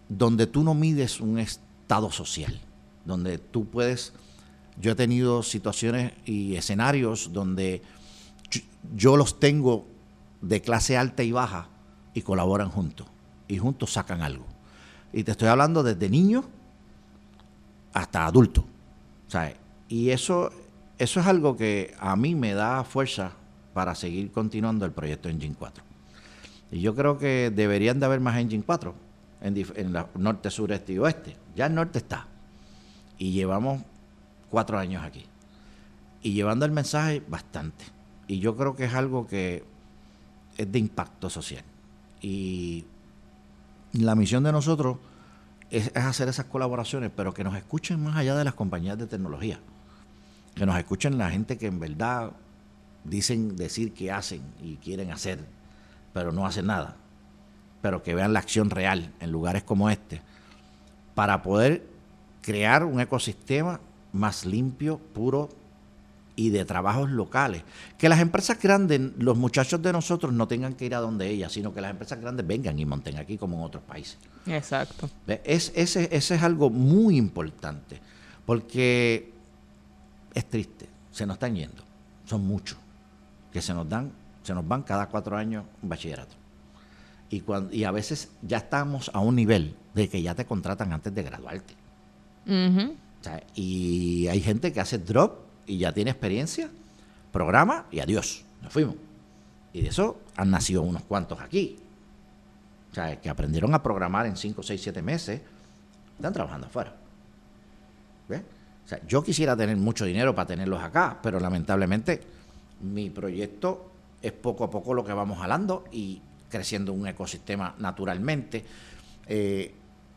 donde 0.08 0.46
tú 0.46 0.62
no 0.62 0.74
mides 0.74 1.20
un 1.20 1.38
estado 1.38 2.10
social, 2.10 2.60
donde 3.04 3.38
tú 3.38 3.66
puedes, 3.66 4.12
yo 4.80 4.92
he 4.92 4.94
tenido 4.94 5.42
situaciones 5.42 6.12
y 6.24 6.56
escenarios 6.56 7.32
donde 7.32 7.82
yo 8.94 9.16
los 9.16 9.40
tengo 9.40 9.86
de 10.40 10.60
clase 10.60 10.96
alta 10.96 11.22
y 11.22 11.32
baja 11.32 11.68
y 12.12 12.22
colaboran 12.22 12.70
juntos 12.70 13.06
y 13.48 13.58
juntos 13.58 13.92
sacan 13.92 14.22
algo. 14.22 14.46
Y 15.12 15.24
te 15.24 15.32
estoy 15.32 15.48
hablando 15.48 15.82
desde 15.82 16.08
niño 16.08 16.44
hasta 17.92 18.26
adulto. 18.26 18.64
Y 19.88 20.10
eso, 20.10 20.50
eso 20.98 21.20
es 21.20 21.26
algo 21.26 21.56
que 21.56 21.94
a 21.98 22.14
mí 22.16 22.34
me 22.34 22.54
da 22.54 22.84
fuerza 22.84 23.32
para 23.72 23.94
seguir 23.94 24.30
continuando 24.30 24.84
el 24.84 24.92
proyecto 24.92 25.28
Engine 25.28 25.54
4. 25.58 25.84
Y 26.72 26.80
yo 26.80 26.94
creo 26.94 27.18
que 27.18 27.52
deberían 27.54 28.00
de 28.00 28.06
haber 28.06 28.20
más 28.20 28.36
Engine 28.38 28.62
4 28.64 28.94
en, 29.42 29.66
en 29.76 29.92
la 29.92 30.08
norte, 30.14 30.50
sureste 30.50 30.92
y 30.92 30.98
oeste. 30.98 31.36
Ya 31.54 31.66
el 31.66 31.74
norte 31.74 31.98
está. 31.98 32.28
Y 33.18 33.32
llevamos 33.32 33.82
cuatro 34.50 34.78
años 34.78 35.04
aquí. 35.04 35.26
Y 36.22 36.32
llevando 36.32 36.64
el 36.64 36.72
mensaje 36.72 37.22
bastante. 37.28 37.84
Y 38.26 38.38
yo 38.38 38.56
creo 38.56 38.74
que 38.74 38.84
es 38.84 38.94
algo 38.94 39.26
que 39.26 39.64
es 40.56 40.70
de 40.70 40.78
impacto 40.78 41.28
social. 41.28 41.64
Y 42.20 42.84
la 43.92 44.14
misión 44.14 44.44
de 44.44 44.52
nosotros 44.52 44.98
es, 45.70 45.94
hacer 45.96 46.28
esas 46.28 46.46
colaboraciones, 46.46 47.10
pero 47.14 47.34
que 47.34 47.44
nos 47.44 47.56
escuchen 47.56 48.02
más 48.02 48.16
allá 48.16 48.34
de 48.34 48.44
las 48.44 48.54
compañías 48.54 48.98
de 48.98 49.06
tecnología. 49.06 49.58
Que 50.54 50.66
nos 50.66 50.78
escuchen 50.78 51.18
la 51.18 51.30
gente 51.30 51.58
que 51.58 51.66
en 51.66 51.80
verdad 51.80 52.32
dicen 53.04 53.56
decir 53.56 53.92
que 53.92 54.10
hacen 54.10 54.42
y 54.62 54.76
quieren 54.76 55.10
hacer, 55.10 55.44
pero 56.12 56.32
no 56.32 56.46
hacen 56.46 56.66
nada. 56.66 56.96
Pero 57.82 58.02
que 58.02 58.14
vean 58.14 58.32
la 58.32 58.38
acción 58.38 58.70
real 58.70 59.12
en 59.20 59.30
lugares 59.30 59.62
como 59.62 59.90
este, 59.90 60.22
para 61.14 61.42
poder 61.42 61.93
crear 62.44 62.84
un 62.84 63.00
ecosistema 63.00 63.80
más 64.12 64.44
limpio, 64.44 64.98
puro, 64.98 65.48
y 66.36 66.50
de 66.50 66.64
trabajos 66.64 67.10
locales. 67.10 67.62
Que 67.96 68.08
las 68.08 68.20
empresas 68.20 68.60
grandes, 68.60 69.00
los 69.18 69.36
muchachos 69.36 69.80
de 69.82 69.92
nosotros 69.92 70.32
no 70.32 70.48
tengan 70.48 70.74
que 70.74 70.84
ir 70.84 70.94
a 70.94 70.98
donde 70.98 71.28
ellas, 71.30 71.52
sino 71.52 71.72
que 71.72 71.80
las 71.80 71.90
empresas 71.90 72.20
grandes 72.20 72.46
vengan 72.46 72.78
y 72.78 72.84
monten 72.84 73.18
aquí 73.18 73.38
como 73.38 73.56
en 73.56 73.62
otros 73.62 73.84
países. 73.84 74.18
Exacto. 74.46 75.08
Es, 75.26 75.72
ese, 75.74 76.08
ese 76.12 76.34
es 76.34 76.42
algo 76.42 76.70
muy 76.70 77.16
importante, 77.16 78.00
porque 78.44 79.32
es 80.34 80.44
triste, 80.46 80.88
se 81.12 81.24
nos 81.24 81.34
están 81.34 81.54
yendo, 81.54 81.82
son 82.26 82.44
muchos, 82.46 82.78
que 83.52 83.62
se 83.62 83.72
nos 83.72 83.88
dan, 83.88 84.12
se 84.42 84.54
nos 84.54 84.66
van 84.66 84.82
cada 84.82 85.08
cuatro 85.08 85.36
años 85.36 85.64
un 85.82 85.88
bachillerato. 85.88 86.34
Y, 87.30 87.40
cuando, 87.40 87.72
y 87.72 87.84
a 87.84 87.90
veces 87.90 88.30
ya 88.42 88.58
estamos 88.58 89.10
a 89.14 89.20
un 89.20 89.36
nivel 89.36 89.76
de 89.94 90.08
que 90.08 90.20
ya 90.20 90.34
te 90.34 90.44
contratan 90.44 90.92
antes 90.92 91.14
de 91.14 91.22
graduarte. 91.22 91.83
Y 93.54 94.26
hay 94.28 94.40
gente 94.40 94.72
que 94.72 94.80
hace 94.80 94.98
drop 94.98 95.38
y 95.66 95.78
ya 95.78 95.92
tiene 95.92 96.10
experiencia, 96.10 96.68
programa 97.32 97.86
y 97.90 98.00
adiós, 98.00 98.44
nos 98.62 98.72
fuimos. 98.72 98.96
Y 99.72 99.82
de 99.82 99.88
eso 99.88 100.20
han 100.36 100.50
nacido 100.50 100.82
unos 100.82 101.02
cuantos 101.02 101.40
aquí. 101.40 101.76
O 102.92 102.94
sea, 102.94 103.20
que 103.20 103.28
aprendieron 103.28 103.74
a 103.74 103.82
programar 103.82 104.26
en 104.26 104.36
5, 104.36 104.62
6, 104.62 104.80
7 104.80 105.02
meses, 105.02 105.40
están 106.16 106.32
trabajando 106.32 106.68
afuera. 106.68 106.94
¿Ves? 108.28 108.42
O 108.84 108.88
sea, 108.88 109.00
yo 109.06 109.22
quisiera 109.24 109.56
tener 109.56 109.76
mucho 109.76 110.04
dinero 110.04 110.34
para 110.34 110.46
tenerlos 110.46 110.82
acá, 110.82 111.18
pero 111.22 111.40
lamentablemente 111.40 112.20
mi 112.82 113.10
proyecto 113.10 113.90
es 114.22 114.32
poco 114.32 114.64
a 114.64 114.70
poco 114.70 114.94
lo 114.94 115.04
que 115.04 115.12
vamos 115.12 115.38
jalando 115.38 115.84
y 115.90 116.20
creciendo 116.48 116.92
un 116.92 117.06
ecosistema 117.08 117.74
naturalmente. 117.78 118.64
Eh, 119.26 119.74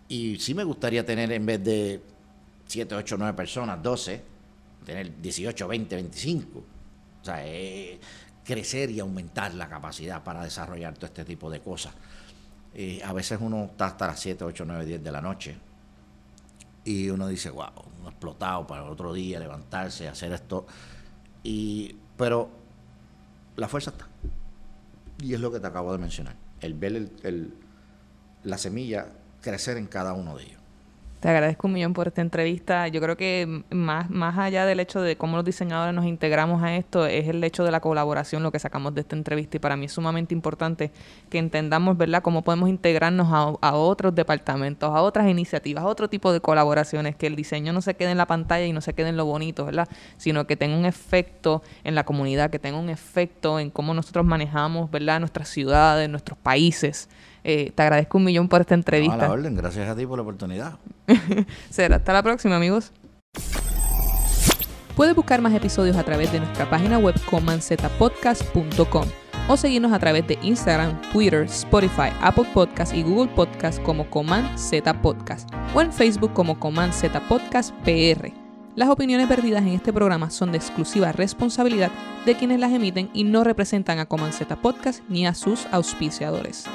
y 0.09 0.37
sí 0.37 0.53
me 0.53 0.63
gustaría 0.63 1.05
tener 1.05 1.31
en 1.31 1.45
vez 1.45 1.63
de 1.63 2.01
7, 2.67 2.95
8, 2.95 3.15
9 3.17 3.33
personas, 3.35 3.81
12, 3.81 4.23
tener 4.85 5.21
18, 5.21 5.67
20, 5.67 5.95
25. 5.95 6.59
O 6.59 7.25
sea, 7.25 7.43
crecer 8.43 8.91
y 8.91 8.99
aumentar 8.99 9.53
la 9.53 9.67
capacidad 9.67 10.23
para 10.23 10.43
desarrollar 10.43 10.93
todo 10.93 11.07
este 11.07 11.25
tipo 11.25 11.49
de 11.49 11.59
cosas. 11.59 11.93
a 13.03 13.13
veces 13.13 13.39
uno 13.41 13.65
está 13.65 13.87
hasta 13.87 14.07
las 14.07 14.19
7, 14.19 14.43
8, 14.43 14.63
9, 14.65 14.85
10 14.85 15.03
de 15.03 15.11
la 15.11 15.21
noche 15.21 15.57
y 16.87 17.09
uno 17.09 17.27
dice, 17.27 17.49
wow, 17.49 17.67
uno 17.99 18.07
explotado 18.07 18.65
para 18.65 18.85
el 18.85 18.89
otro 18.89 19.11
día 19.11 19.41
levantarse, 19.41 20.07
hacer 20.07 20.31
esto. 20.31 20.65
Y, 21.43 21.97
pero 22.15 22.49
la 23.57 23.67
fuerza 23.67 23.89
está. 23.91 24.07
Y 25.21 25.33
es 25.33 25.41
lo 25.41 25.51
que 25.51 25.59
te 25.59 25.67
acabo 25.67 25.91
de 25.91 25.97
mencionar. 25.97 26.37
El 26.61 26.75
ver 26.75 27.09
el, 27.23 27.53
la 28.43 28.57
semilla 28.57 29.07
crecer 29.41 29.75
en 29.75 29.87
cada 29.87 30.13
uno 30.13 30.37
de 30.37 30.45
ellos. 30.45 30.56
Te 31.27 31.31
agradezco 31.31 31.67
un 31.67 31.73
millón 31.73 31.91
por 31.91 32.07
esta 32.07 32.21
entrevista. 32.21 32.87
Yo 32.87 33.01
creo 33.01 33.17
que 33.17 33.65
más, 33.69 34.09
más 34.09 34.37
allá 34.37 34.65
del 34.65 34.79
hecho 34.79 35.01
de 35.01 35.17
cómo 35.17 35.35
los 35.35 35.43
diseñadores 35.43 35.93
nos 35.93 36.05
integramos 36.05 36.63
a 36.63 36.77
esto, 36.77 37.05
es 37.05 37.27
el 37.27 37.43
hecho 37.43 37.65
de 37.65 37.71
la 37.71 37.81
colaboración 37.81 38.43
lo 38.43 38.51
que 38.53 38.59
sacamos 38.59 38.95
de 38.95 39.01
esta 39.01 39.17
entrevista. 39.17 39.57
Y 39.57 39.59
para 39.59 39.75
mí 39.75 39.87
es 39.87 39.91
sumamente 39.91 40.33
importante 40.33 40.89
que 41.29 41.37
entendamos, 41.37 41.97
¿verdad?, 41.97 42.21
cómo 42.21 42.45
podemos 42.45 42.69
integrarnos 42.69 43.27
a, 43.61 43.75
otros 43.75 44.15
departamentos, 44.15 44.89
a 44.89 45.01
otras 45.01 45.27
iniciativas, 45.27 45.83
a 45.83 45.87
otro 45.87 46.07
tipo 46.07 46.31
de 46.31 46.39
colaboraciones, 46.39 47.17
que 47.17 47.27
el 47.27 47.35
diseño 47.35 47.73
no 47.73 47.81
se 47.81 47.95
quede 47.95 48.11
en 48.11 48.17
la 48.17 48.25
pantalla 48.25 48.65
y 48.65 48.71
no 48.71 48.79
se 48.79 48.93
quede 48.93 49.09
en 49.09 49.17
lo 49.17 49.25
bonito, 49.25 49.65
¿verdad?, 49.65 49.89
sino 50.15 50.47
que 50.47 50.55
tenga 50.55 50.77
un 50.77 50.85
efecto 50.85 51.61
en 51.83 51.93
la 51.93 52.05
comunidad, 52.05 52.51
que 52.51 52.59
tenga 52.59 52.79
un 52.79 52.89
efecto 52.89 53.59
en 53.59 53.69
cómo 53.69 53.93
nosotros 53.93 54.25
manejamos, 54.25 54.89
¿verdad?, 54.89 55.19
nuestras 55.19 55.49
ciudades, 55.49 56.09
nuestros 56.09 56.39
países. 56.39 57.09
Eh, 57.49 57.71
te 57.73 57.81
agradezco 57.81 58.17
un 58.17 58.25
millón 58.25 58.49
por 58.49 58.59
esta 58.59 58.75
entrevista. 58.75 59.15
a 59.15 59.29
la 59.29 59.31
orden, 59.31 59.55
gracias 59.55 59.87
a 59.87 59.95
ti 59.95 60.05
por 60.05 60.17
la 60.17 60.23
oportunidad. 60.23 60.73
Será 61.69 61.95
hasta 61.95 62.11
la 62.11 62.21
próxima, 62.21 62.57
amigos. 62.57 62.91
Puedes 64.97 65.15
buscar 65.15 65.39
más 65.39 65.53
episodios 65.53 65.95
a 65.95 66.03
través 66.03 66.29
de 66.33 66.41
nuestra 66.41 66.69
página 66.69 66.97
web 66.97 67.15
comanzetapodcast.com 67.29 69.05
o 69.47 69.55
seguirnos 69.55 69.93
a 69.93 69.99
través 69.99 70.27
de 70.27 70.37
Instagram, 70.41 70.99
Twitter, 71.13 71.43
Spotify, 71.43 72.09
Apple 72.19 72.47
Podcast 72.53 72.93
y 72.93 73.03
Google 73.03 73.33
Podcast 73.33 73.81
como 73.81 74.09
Coman 74.09 74.59
Z 74.59 75.01
Podcast 75.01 75.49
o 75.73 75.79
en 75.79 75.93
Facebook 75.93 76.33
como 76.33 76.59
Coman 76.59 76.91
Z 76.91 77.17
Podcast 77.29 77.73
PR. 77.85 78.33
Las 78.75 78.89
opiniones 78.89 79.29
vertidas 79.29 79.61
en 79.61 79.69
este 79.69 79.93
programa 79.93 80.31
son 80.31 80.51
de 80.51 80.57
exclusiva 80.57 81.13
responsabilidad 81.13 81.91
de 82.25 82.35
quienes 82.35 82.59
las 82.59 82.73
emiten 82.73 83.09
y 83.13 83.23
no 83.23 83.45
representan 83.45 83.99
a 83.99 84.05
Coman 84.05 84.33
Z 84.33 84.53
Podcast 84.57 85.01
ni 85.07 85.25
a 85.25 85.33
sus 85.33 85.65
auspiciadores. 85.71 86.65